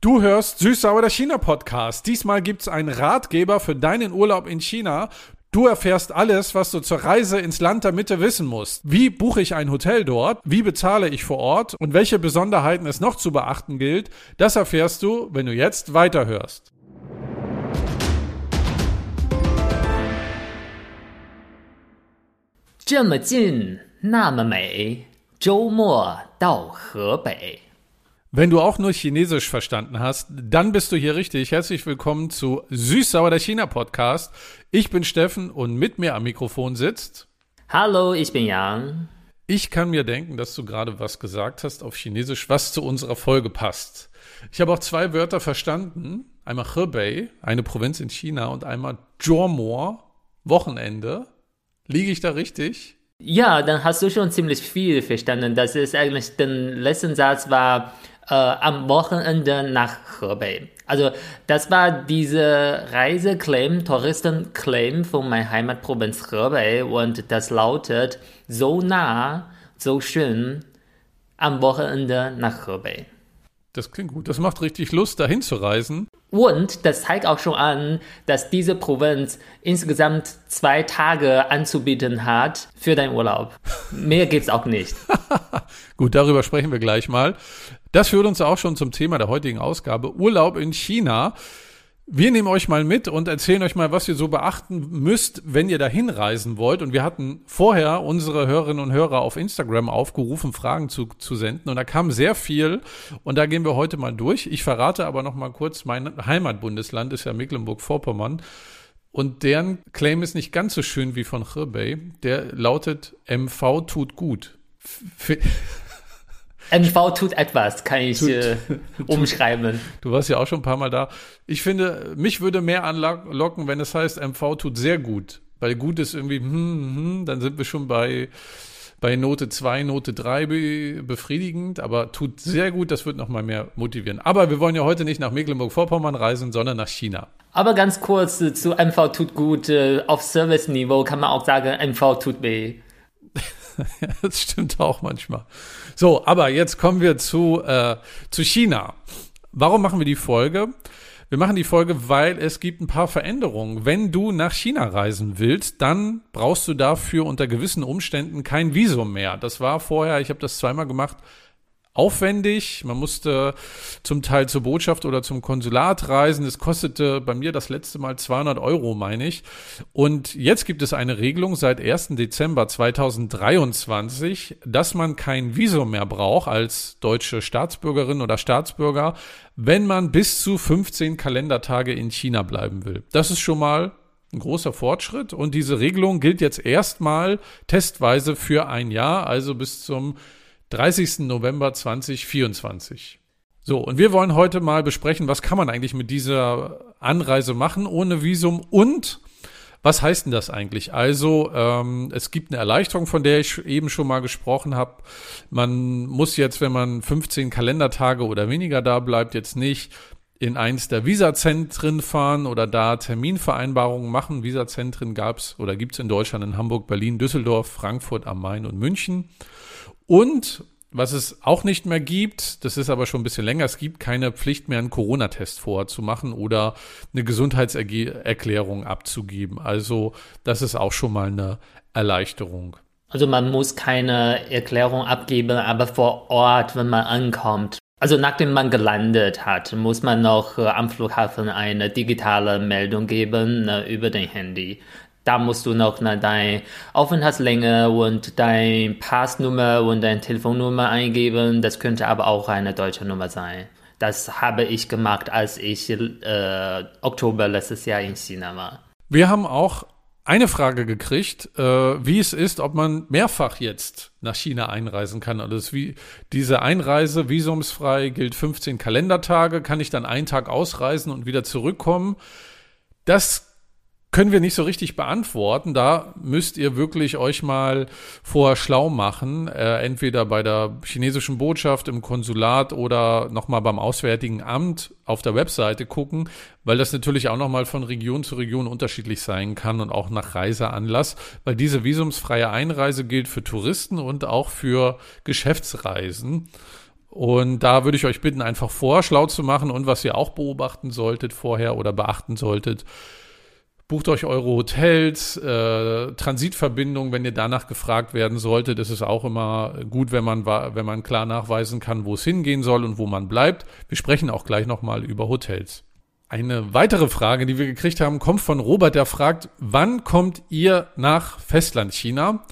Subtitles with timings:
[0.00, 2.07] Du hörst Süß-Sauer der China-Podcast.
[2.07, 5.09] Diesmal gibt's einen Ratgeber für deinen Urlaub in China.
[5.51, 8.81] Du erfährst alles, was du zur Reise ins Land der Mitte wissen musst.
[8.83, 10.39] Wie buche ich ein Hotel dort?
[10.43, 11.75] Wie bezahle ich vor Ort?
[11.79, 14.09] Und welche Besonderheiten es noch zu beachten gilt?
[14.37, 16.71] Das erfährst du, wenn du jetzt weiterhörst.
[22.83, 25.05] 这么近，那么美，
[25.39, 27.59] 周末到河北。
[28.33, 31.51] Wenn du auch nur Chinesisch verstanden hast, dann bist du hier richtig.
[31.51, 34.33] Herzlich willkommen zu Süß-Sauer der China-Podcast.
[34.71, 37.27] Ich bin Steffen und mit mir am Mikrofon sitzt.
[37.67, 39.09] Hallo, ich bin Yang.
[39.47, 43.17] Ich kann mir denken, dass du gerade was gesagt hast auf Chinesisch, was zu unserer
[43.17, 44.09] Folge passt.
[44.49, 46.23] Ich habe auch zwei Wörter verstanden.
[46.45, 50.01] Einmal Hebei, eine Provinz in China, und einmal Zhuomo,
[50.45, 51.27] Wochenende.
[51.85, 52.95] Liege ich da richtig?
[53.23, 55.53] Ja, dann hast du schon ziemlich viel verstanden.
[55.53, 57.93] Das ist eigentlich, der letzte Satz war
[58.31, 60.69] äh, am Wochenende nach Hebei.
[60.87, 61.11] Also
[61.47, 69.99] das war diese Reiseclaim, Touristenclaim von meiner Heimatprovinz Hebei und das lautet so nah, so
[69.99, 70.63] schön
[71.35, 73.05] am Wochenende nach Hebei.
[73.73, 74.27] Das klingt gut.
[74.27, 76.07] Das macht richtig Lust, dahin zu reisen.
[76.29, 82.95] Und das zeigt auch schon an, dass diese Provinz insgesamt zwei Tage anzubieten hat für
[82.95, 83.55] deinen Urlaub.
[83.91, 84.95] Mehr gibt's auch nicht.
[85.97, 87.35] Gut, darüber sprechen wir gleich mal.
[87.91, 91.33] Das führt uns auch schon zum Thema der heutigen Ausgabe Urlaub in China.
[92.13, 95.69] Wir nehmen euch mal mit und erzählen euch mal, was ihr so beachten müsst, wenn
[95.69, 96.81] ihr dahin reisen wollt.
[96.81, 101.69] Und wir hatten vorher unsere Hörerinnen und Hörer auf Instagram aufgerufen, Fragen zu, zu senden.
[101.69, 102.81] Und da kam sehr viel.
[103.23, 104.47] Und da gehen wir heute mal durch.
[104.47, 108.41] Ich verrate aber noch mal kurz, mein Heimatbundesland ist ja Mecklenburg-Vorpommern.
[109.11, 111.97] Und deren Claim ist nicht ganz so schön wie von Hebei.
[112.23, 114.57] Der lautet, MV tut gut.
[116.71, 118.55] MV tut etwas, kann ich äh,
[119.07, 119.79] umschreiben.
[120.01, 121.09] Du warst ja auch schon ein paar Mal da.
[121.45, 125.41] Ich finde, mich würde mehr anlocken, wenn es heißt, MV tut sehr gut.
[125.59, 128.29] Weil gut ist irgendwie, hm, hm, dann sind wir schon bei,
[128.99, 133.67] bei Note 2, Note 3 be befriedigend, aber tut sehr gut, das wird nochmal mehr
[133.75, 134.19] motivieren.
[134.19, 137.27] Aber wir wollen ja heute nicht nach Mecklenburg-Vorpommern reisen, sondern nach China.
[137.51, 139.69] Aber ganz kurz äh, zu MV tut gut.
[139.69, 142.75] Äh, auf Service-Niveau kann man auch sagen, MV tut weh.
[144.21, 145.45] das stimmt auch manchmal.
[145.95, 147.97] So, aber jetzt kommen wir zu, äh,
[148.29, 148.93] zu China.
[149.51, 150.69] Warum machen wir die Folge?
[151.29, 153.85] Wir machen die Folge, weil es gibt ein paar Veränderungen.
[153.85, 159.13] Wenn du nach China reisen willst, dann brauchst du dafür unter gewissen Umständen kein Visum
[159.13, 159.37] mehr.
[159.37, 161.15] Das war vorher, ich habe das zweimal gemacht,
[162.01, 162.83] aufwendig.
[162.83, 163.53] Man musste
[164.01, 166.45] zum Teil zur Botschaft oder zum Konsulat reisen.
[166.47, 169.43] Es kostete bei mir das letzte Mal 200 Euro, meine ich.
[169.93, 172.09] Und jetzt gibt es eine Regelung seit 1.
[172.11, 179.13] Dezember 2023, dass man kein Visum mehr braucht als deutsche Staatsbürgerin oder Staatsbürger,
[179.55, 183.03] wenn man bis zu 15 Kalendertage in China bleiben will.
[183.11, 183.91] Das ist schon mal
[184.33, 189.83] ein großer Fortschritt und diese Regelung gilt jetzt erstmal testweise für ein Jahr, also bis
[189.83, 190.15] zum
[190.71, 191.19] 30.
[191.19, 193.19] November 2024.
[193.61, 197.85] So, und wir wollen heute mal besprechen, was kann man eigentlich mit dieser Anreise machen
[197.85, 199.19] ohne Visum und
[199.83, 200.93] was heißt denn das eigentlich?
[200.93, 205.03] Also, ähm, es gibt eine Erleichterung, von der ich eben schon mal gesprochen habe.
[205.49, 209.91] Man muss jetzt, wenn man 15 Kalendertage oder weniger da bleibt, jetzt nicht
[210.39, 214.43] in eins der Visazentren fahren oder da Terminvereinbarungen machen.
[214.43, 219.29] Visazentren gab's oder gibt's in Deutschland in Hamburg, Berlin, Düsseldorf, Frankfurt am Main und München.
[220.11, 223.77] Und was es auch nicht mehr gibt, das ist aber schon ein bisschen länger, es
[223.77, 226.73] gibt keine Pflicht mehr, einen Corona-Test vorzumachen oder
[227.13, 229.57] eine Gesundheitserklärung abzugeben.
[229.57, 230.11] Also
[230.43, 231.59] das ist auch schon mal eine
[231.93, 232.75] Erleichterung.
[233.07, 238.69] Also man muss keine Erklärung abgeben, aber vor Ort, wenn man ankommt, also nachdem man
[238.69, 244.27] gelandet hat, muss man noch äh, am Flughafen eine digitale Meldung geben äh, über dein
[244.27, 244.81] Handy.
[245.23, 251.61] Da musst du noch ne, deine Aufenthaltslänge und deine Passnummer und deine Telefonnummer eingeben.
[251.61, 253.67] Das könnte aber auch eine deutsche Nummer sein.
[253.99, 258.79] Das habe ich gemacht, als ich äh, Oktober letztes Jahr in China war.
[259.09, 259.85] Wir haben auch
[260.23, 265.39] eine Frage gekriegt, äh, wie es ist, ob man mehrfach jetzt nach China einreisen kann.
[265.39, 265.95] Also wie
[266.33, 272.15] diese Einreise visumsfrei gilt 15 Kalendertage, kann ich dann einen Tag ausreisen und wieder zurückkommen.
[273.05, 273.50] Das
[274.11, 275.73] können wir nicht so richtig beantworten.
[275.73, 277.85] Da müsst ihr wirklich euch mal
[278.23, 284.43] vorher schlau machen, äh, entweder bei der chinesischen Botschaft im Konsulat oder nochmal beim Auswärtigen
[284.43, 286.29] Amt auf der Webseite gucken,
[286.65, 290.35] weil das natürlich auch nochmal von Region zu Region unterschiedlich sein kann und auch nach
[290.35, 291.15] Reiseanlass,
[291.45, 296.49] weil diese visumsfreie Einreise gilt für Touristen und auch für Geschäftsreisen.
[297.09, 300.91] Und da würde ich euch bitten, einfach vorschlau zu machen und was ihr auch beobachten
[300.91, 302.85] solltet vorher oder beachten solltet.
[303.91, 308.79] Bucht euch eure Hotels, äh, Transitverbindungen, wenn ihr danach gefragt werden solltet.
[308.79, 312.63] Das ist auch immer gut, wenn man, wenn man klar nachweisen kann, wo es hingehen
[312.63, 313.65] soll und wo man bleibt.
[313.89, 315.83] Wir sprechen auch gleich nochmal über Hotels.
[316.29, 320.87] Eine weitere Frage, die wir gekriegt haben, kommt von Robert, der fragt, wann kommt ihr
[320.95, 322.45] nach Festlandchina?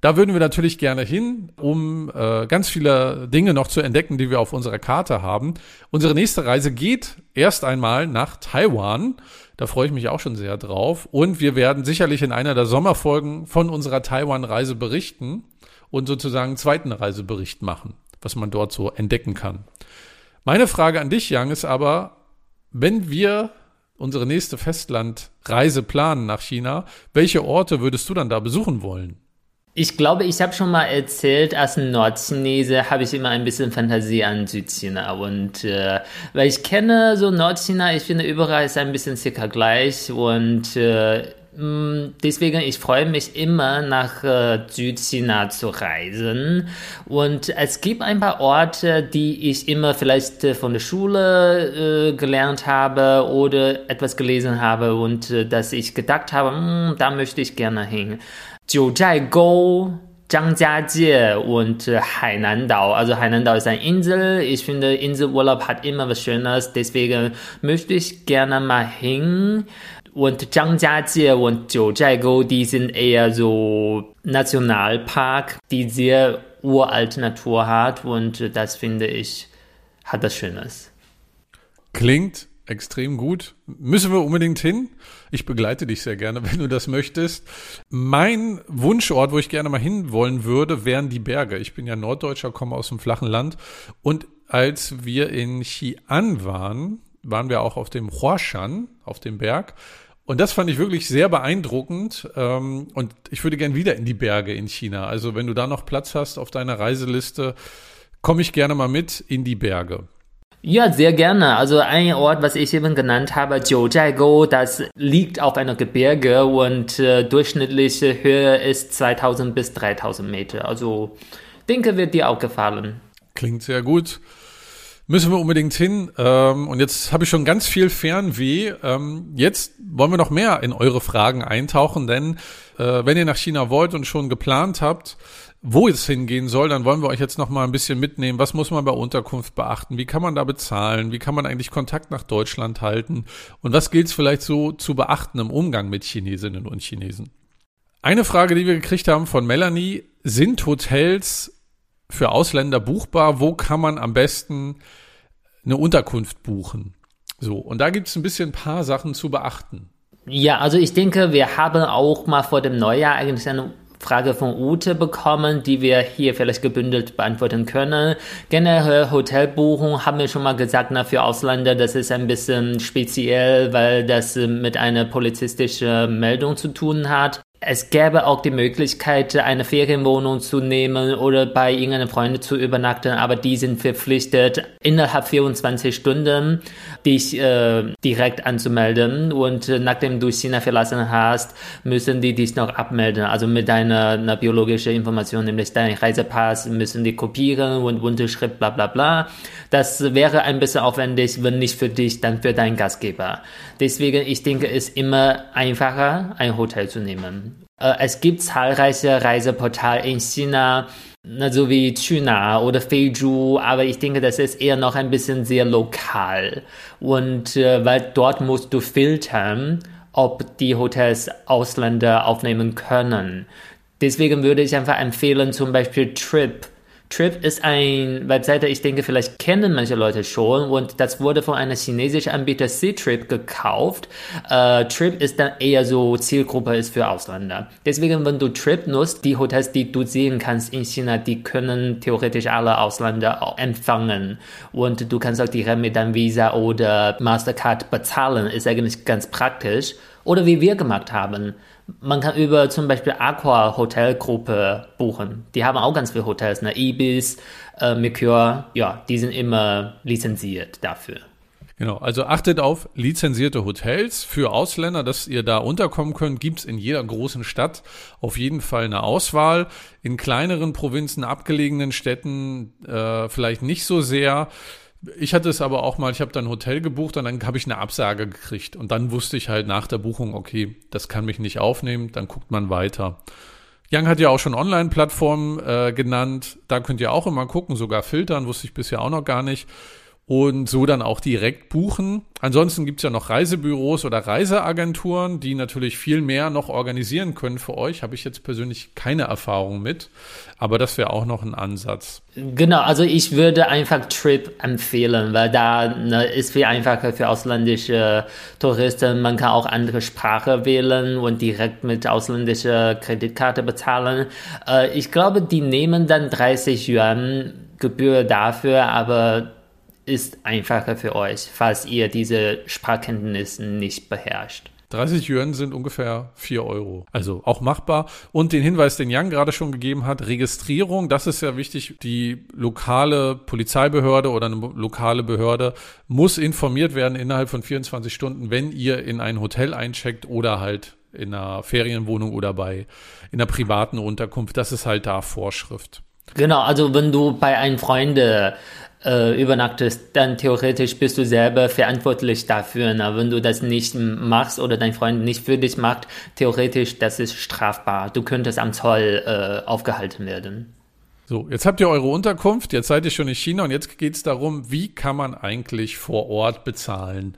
[0.00, 4.30] Da würden wir natürlich gerne hin, um äh, ganz viele Dinge noch zu entdecken, die
[4.30, 5.54] wir auf unserer Karte haben.
[5.92, 9.14] Unsere nächste Reise geht erst einmal nach Taiwan.
[9.56, 11.08] Da freue ich mich auch schon sehr drauf.
[11.10, 15.44] Und wir werden sicherlich in einer der Sommerfolgen von unserer Taiwan-Reise berichten
[15.90, 19.64] und sozusagen einen zweiten Reisebericht machen, was man dort so entdecken kann.
[20.44, 22.16] Meine Frage an dich, Yang, ist aber,
[22.70, 23.50] wenn wir
[23.96, 29.21] unsere nächste Festlandreise planen nach China, welche Orte würdest du dann da besuchen wollen?
[29.74, 34.22] Ich glaube, ich habe schon mal erzählt, als Nordchinese habe ich immer ein bisschen Fantasie
[34.22, 35.12] an Südchina.
[35.12, 36.00] Und äh,
[36.34, 40.12] weil ich kenne so Nordchina, ich finde überall ist ein bisschen circa gleich.
[40.12, 41.22] Und äh,
[41.56, 46.68] mm, Deswegen, ich freue mich immer nach äh, Südchina zu reisen.
[47.06, 52.12] Und es gibt ein paar Orte, die ich immer vielleicht äh, von der Schule äh,
[52.12, 57.40] gelernt habe oder etwas gelesen habe und äh, dass ich gedacht habe, mm, da möchte
[57.40, 58.18] ich gerne hin.
[58.71, 59.91] 九寨沟、
[60.27, 62.93] 张家界 und Hainandao.
[62.93, 64.41] Also Hainandao ist eine Insel.
[64.41, 66.73] Ich finde, Inselurlaub hat immer was Schönes.
[66.73, 67.31] Deswegen
[67.61, 69.65] möchte ich gerne mal hin.
[70.13, 78.03] Und Zhangjiajie und Jiuzhaigou, die sind eher so Nationalpark, die sehr uralte Natur hat.
[78.03, 79.47] Und das finde ich,
[80.03, 80.91] hat das Schönes.
[81.93, 83.54] Klingt extrem gut.
[83.66, 84.88] Müssen wir unbedingt hin.
[85.30, 87.46] Ich begleite dich sehr gerne, wenn du das möchtest.
[87.88, 91.58] Mein Wunschort, wo ich gerne mal hin wollen würde, wären die Berge.
[91.58, 93.56] Ich bin ja Norddeutscher, komme aus dem flachen Land.
[94.02, 99.74] Und als wir in Xi'an waren, waren wir auch auf dem Huashan, auf dem Berg.
[100.24, 102.28] Und das fand ich wirklich sehr beeindruckend.
[102.36, 105.06] Ähm, und ich würde gern wieder in die Berge in China.
[105.06, 107.54] Also wenn du da noch Platz hast auf deiner Reiseliste,
[108.22, 110.08] komme ich gerne mal mit in die Berge.
[110.64, 111.56] Ja, sehr gerne.
[111.56, 117.00] Also ein Ort, was ich eben genannt habe, Jiuzhaigou, das liegt auf einer Gebirge und
[117.00, 120.68] äh, durchschnittliche Höhe ist 2000 bis 3000 Meter.
[120.68, 121.16] Also
[121.68, 123.00] denke, wird dir auch gefallen.
[123.34, 124.20] Klingt sehr gut.
[125.08, 126.12] Müssen wir unbedingt hin.
[126.16, 128.72] Ähm, und jetzt habe ich schon ganz viel Fernweh.
[128.84, 132.38] Ähm, jetzt wollen wir noch mehr in eure Fragen eintauchen, denn
[132.78, 135.16] äh, wenn ihr nach China wollt und schon geplant habt,
[135.62, 138.40] wo es hingehen soll, dann wollen wir euch jetzt noch mal ein bisschen mitnehmen.
[138.40, 139.96] Was muss man bei Unterkunft beachten?
[139.96, 141.12] Wie kann man da bezahlen?
[141.12, 143.26] Wie kann man eigentlich Kontakt nach Deutschland halten?
[143.60, 147.30] Und was gilt es vielleicht so zu beachten im Umgang mit Chinesinnen und Chinesen?
[148.02, 151.62] Eine Frage, die wir gekriegt haben von Melanie, sind Hotels
[152.10, 153.38] für Ausländer buchbar?
[153.38, 154.80] Wo kann man am besten
[155.64, 156.94] eine Unterkunft buchen?
[157.38, 159.90] So, und da gibt es ein bisschen ein paar Sachen zu beachten.
[160.26, 164.60] Ja, also ich denke, wir haben auch mal vor dem Neujahr eigentlich eine Frage von
[164.60, 168.16] Ute bekommen, die wir hier vielleicht gebündelt beantworten können.
[168.50, 173.72] Generell Hotelbuchung haben wir schon mal gesagt, na, für Ausländer, das ist ein bisschen speziell,
[173.72, 177.42] weil das mit einer polizistischen Meldung zu tun hat.
[177.64, 183.12] Es gäbe auch die Möglichkeit, eine Ferienwohnung zu nehmen oder bei irgendeinem Freund zu übernachten,
[183.12, 186.60] aber die sind verpflichtet, innerhalb 24 Stunden
[187.06, 192.68] dich äh, direkt anzumelden und äh, nachdem du China verlassen hast, müssen die dich noch
[192.68, 193.26] abmelden.
[193.26, 198.88] Also mit deiner biologischen Information, nämlich dein Reisepass, müssen die kopieren und Unterschrift, bla bla
[198.88, 199.28] bla.
[199.70, 203.40] Das wäre ein bisschen aufwendig, wenn nicht für dich, dann für deinen Gastgeber.
[203.78, 207.51] Deswegen, ich denke, es ist immer einfacher, ein Hotel zu nehmen.
[207.80, 210.88] Äh, es gibt zahlreiche Reiseportale in China,
[211.50, 215.64] so wie China oder Feiju, aber ich denke, das ist eher noch ein bisschen sehr
[215.64, 216.62] lokal.
[217.00, 219.80] Und äh, weil dort musst du filtern,
[220.12, 223.46] ob die Hotels Ausländer aufnehmen können.
[224.00, 226.66] Deswegen würde ich einfach empfehlen, zum Beispiel Trip
[227.12, 231.56] Trip ist ein Webseite, ich denke, vielleicht kennen manche Leute schon und das wurde von
[231.56, 234.08] einem chinesischen Anbieter C-Trip gekauft.
[234.48, 237.68] Äh, Trip ist dann eher so Zielgruppe ist für Ausländer.
[237.84, 242.00] Deswegen, wenn du Trip nutzt, die Hotels, die du sehen kannst in China, die können
[242.00, 244.38] theoretisch alle Ausländer empfangen
[244.72, 248.46] und du kannst auch direkt mit deinem Visa oder Mastercard bezahlen.
[248.46, 249.96] Ist eigentlich ganz praktisch.
[250.24, 251.54] Oder wie wir gemacht haben.
[252.00, 255.44] Man kann über zum Beispiel Aqua Hotelgruppe buchen.
[255.54, 256.76] Die haben auch ganz viele Hotels, ne?
[256.76, 257.38] Ibis,
[257.78, 261.20] äh, Mercure, ja, die sind immer lizenziert dafür.
[261.82, 266.38] Genau, also achtet auf lizenzierte Hotels für Ausländer, dass ihr da unterkommen könnt.
[266.38, 267.82] Gibt's in jeder großen Stadt
[268.20, 269.66] auf jeden Fall eine Auswahl.
[270.00, 274.46] In kleineren Provinzen, abgelegenen Städten äh, vielleicht nicht so sehr.
[275.18, 277.58] Ich hatte es aber auch mal, ich habe dann ein Hotel gebucht und dann habe
[277.58, 278.76] ich eine Absage gekriegt.
[278.76, 282.28] Und dann wusste ich halt nach der Buchung, okay, das kann mich nicht aufnehmen, dann
[282.28, 283.18] guckt man weiter.
[283.92, 286.58] Young hat ja auch schon Online-Plattformen äh, genannt.
[286.68, 289.68] Da könnt ihr auch immer gucken, sogar filtern, wusste ich bisher auch noch gar nicht
[290.26, 292.22] und so dann auch direkt buchen.
[292.40, 297.76] Ansonsten gibt's ja noch Reisebüros oder Reiseagenturen, die natürlich viel mehr noch organisieren können für
[297.76, 298.02] euch.
[298.02, 300.10] Habe ich jetzt persönlich keine Erfahrung mit,
[300.58, 302.22] aber das wäre auch noch ein Ansatz.
[302.36, 308.24] Genau, also ich würde einfach Trip empfehlen, weil da ne, ist viel einfacher für ausländische
[308.60, 309.22] Touristen.
[309.22, 314.26] Man kann auch andere Sprache wählen und direkt mit ausländischer Kreditkarte bezahlen.
[314.68, 319.50] Äh, ich glaube, die nehmen dann 30 Yuan Gebühr dafür, aber
[320.04, 324.70] ist einfacher für euch, falls ihr diese Sprachkenntnisse nicht beherrscht.
[324.92, 327.06] 30 Yuan sind ungefähr 4 Euro.
[327.12, 328.06] Also auch machbar.
[328.30, 331.96] Und den Hinweis, den Jan gerade schon gegeben hat, Registrierung, das ist ja wichtig.
[332.02, 335.72] Die lokale Polizeibehörde oder eine lokale Behörde
[336.08, 340.96] muss informiert werden innerhalb von 24 Stunden, wenn ihr in ein Hotel eincheckt oder halt
[341.12, 342.86] in einer Ferienwohnung oder bei
[343.30, 344.56] in einer privaten Unterkunft.
[344.56, 346.02] Das ist halt da Vorschrift.
[346.34, 348.54] Genau, also wenn du bei einem Freunde
[349.04, 352.94] äh, übernachtest, dann theoretisch bist du selber verantwortlich dafür.
[352.94, 357.18] Na, wenn du das nicht machst oder dein Freund nicht für dich macht, theoretisch, das
[357.18, 358.10] ist strafbar.
[358.10, 360.74] Du könntest am Zoll äh, aufgehalten werden.
[361.26, 364.16] So, jetzt habt ihr eure Unterkunft, jetzt seid ihr schon in China und jetzt geht
[364.16, 367.36] es darum, wie kann man eigentlich vor Ort bezahlen.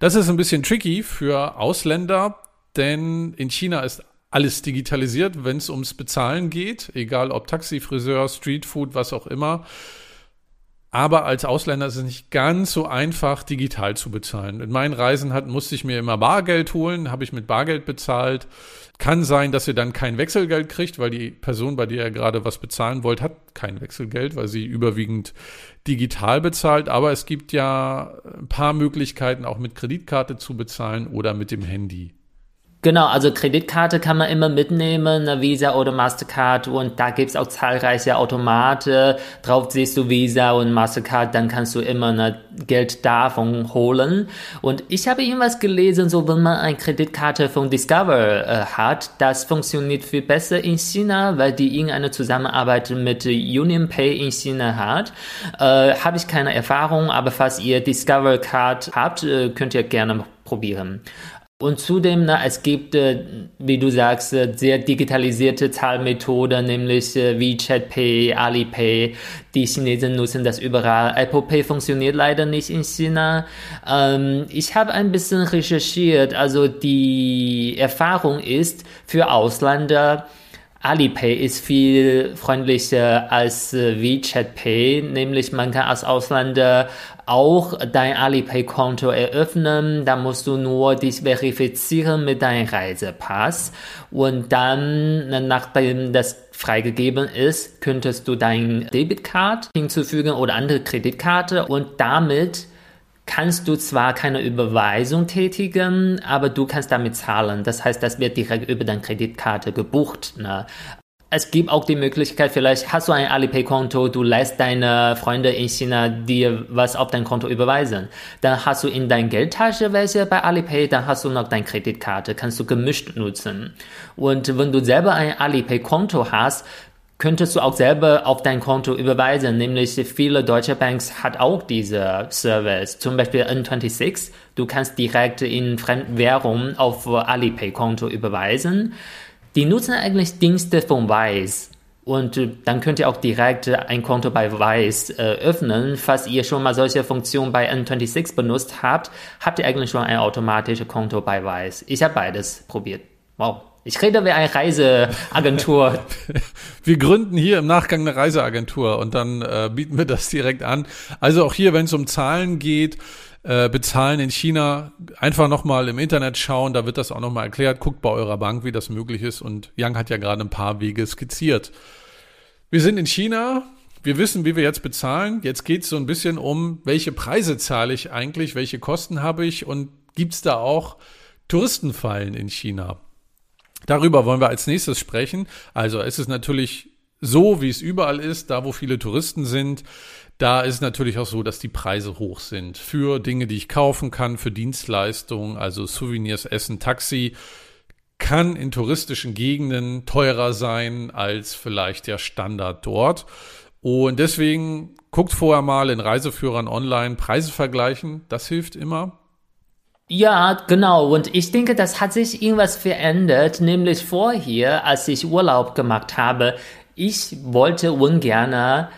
[0.00, 2.38] Das ist ein bisschen tricky für Ausländer,
[2.76, 8.28] denn in China ist alles digitalisiert, wenn es ums Bezahlen geht, egal ob Taxi, Friseur,
[8.28, 9.64] Streetfood, was auch immer.
[10.96, 14.62] Aber als Ausländer ist es nicht ganz so einfach, digital zu bezahlen.
[14.62, 18.46] In meinen Reisen hat, musste ich mir immer Bargeld holen, habe ich mit Bargeld bezahlt.
[18.96, 22.46] Kann sein, dass ihr dann kein Wechselgeld kriegt, weil die Person, bei der ihr gerade
[22.46, 25.34] was bezahlen wollt, hat kein Wechselgeld, weil sie überwiegend
[25.86, 26.88] digital bezahlt.
[26.88, 31.60] Aber es gibt ja ein paar Möglichkeiten, auch mit Kreditkarte zu bezahlen oder mit dem
[31.60, 32.15] Handy.
[32.82, 37.48] Genau, also Kreditkarte kann man immer mitnehmen, eine Visa oder Mastercard und da gibt's auch
[37.48, 39.16] zahlreiche Automaten.
[39.42, 44.28] Drauf siehst du Visa und Mastercard, dann kannst du immer eine Geld davon holen.
[44.62, 49.42] Und ich habe irgendwas gelesen, so wenn man eine Kreditkarte von Discover äh, hat, das
[49.44, 55.12] funktioniert viel besser in China, weil die irgendeine Zusammenarbeit mit UnionPay in China hat.
[55.58, 60.24] Äh, habe ich keine Erfahrung, aber falls ihr Discover Card habt, äh, könnt ihr gerne
[60.44, 61.00] probieren.
[61.58, 63.24] Und zudem, na, es gibt, äh,
[63.58, 69.14] wie du sagst, äh, sehr digitalisierte Zahlmethoden, nämlich äh, WeChat Pay, Alipay.
[69.54, 71.14] Die Chinesen nutzen das überall.
[71.16, 73.46] Apple Pay funktioniert leider nicht in China.
[73.86, 76.34] Ähm, ich habe ein bisschen recherchiert.
[76.34, 80.26] Also die Erfahrung ist für Ausländer,
[80.82, 86.88] Alipay ist viel freundlicher als äh, WeChat Pay, nämlich man kann als Ausländer
[87.26, 90.04] auch dein Alipay-Konto eröffnen.
[90.04, 93.72] Da musst du nur dich verifizieren mit deinem Reisepass.
[94.12, 101.66] Und dann, nachdem das freigegeben ist, könntest du dein Debitcard hinzufügen oder andere Kreditkarte.
[101.66, 102.66] Und damit
[103.26, 107.64] kannst du zwar keine Überweisung tätigen, aber du kannst damit zahlen.
[107.64, 110.34] Das heißt, das wird direkt über deine Kreditkarte gebucht.
[110.38, 110.66] Ne?
[111.28, 115.68] Es gibt auch die Möglichkeit, vielleicht hast du ein Alipay-Konto, du lässt deine Freunde in
[115.68, 118.08] China dir was auf dein Konto überweisen.
[118.42, 122.36] Dann hast du in deiner Geldtasche welche bei Alipay, dann hast du noch deine Kreditkarte,
[122.36, 123.74] kannst du gemischt nutzen.
[124.14, 126.64] Und wenn du selber ein Alipay-Konto hast,
[127.18, 129.56] könntest du auch selber auf dein Konto überweisen.
[129.56, 132.98] Nämlich viele deutsche Banks hat auch diese Service.
[132.98, 134.32] Zum Beispiel N26.
[134.54, 138.94] Du kannst direkt in Fremdwährung auf Alipay-Konto überweisen.
[139.54, 141.70] Die nutzen eigentlich Dienste von Wise.
[142.04, 145.96] Und äh, dann könnt ihr auch direkt ein Konto bei Wise äh, öffnen.
[145.96, 150.18] Falls ihr schon mal solche Funktionen bei N26 benutzt habt, habt ihr eigentlich schon ein
[150.18, 151.84] automatisches Konto bei Wise.
[151.88, 153.00] Ich habe beides probiert.
[153.38, 153.62] Wow.
[153.86, 156.04] Ich rede wie eine Reiseagentur.
[156.82, 160.88] wir gründen hier im Nachgang eine Reiseagentur und dann äh, bieten wir das direkt an.
[161.20, 162.98] Also auch hier, wenn es um Zahlen geht,
[163.44, 167.78] äh, bezahlen in China, einfach nochmal im Internet schauen, da wird das auch nochmal erklärt.
[167.78, 169.40] Guckt bei eurer Bank, wie das möglich ist.
[169.40, 171.70] Und Yang hat ja gerade ein paar Wege skizziert.
[172.70, 173.62] Wir sind in China,
[174.02, 175.42] wir wissen, wie wir jetzt bezahlen.
[175.44, 179.46] Jetzt geht es so ein bisschen um, welche Preise zahle ich eigentlich, welche Kosten habe
[179.46, 180.96] ich und gibt es da auch
[181.46, 182.98] Touristenfallen in China?
[183.86, 185.48] Darüber wollen wir als nächstes sprechen.
[185.74, 186.90] Also es ist natürlich
[187.20, 189.84] so, wie es überall ist, da wo viele Touristen sind,
[190.38, 194.10] Da ist natürlich auch so, dass die Preise hoch sind für Dinge, die ich kaufen
[194.10, 197.34] kann, für Dienstleistungen, also Souvenirs, Essen, Taxi
[198.18, 203.26] kann in touristischen Gegenden teurer sein als vielleicht der Standard dort.
[203.80, 208.22] Und deswegen guckt vorher mal in Reiseführern online Preise vergleichen.
[208.28, 209.18] Das hilft immer.
[210.08, 211.08] Ja, genau.
[211.12, 213.60] Und ich denke, das hat sich irgendwas verändert.
[213.60, 216.56] Nämlich vorher, als ich Urlaub gemacht habe,
[216.94, 218.88] ich wollte ungern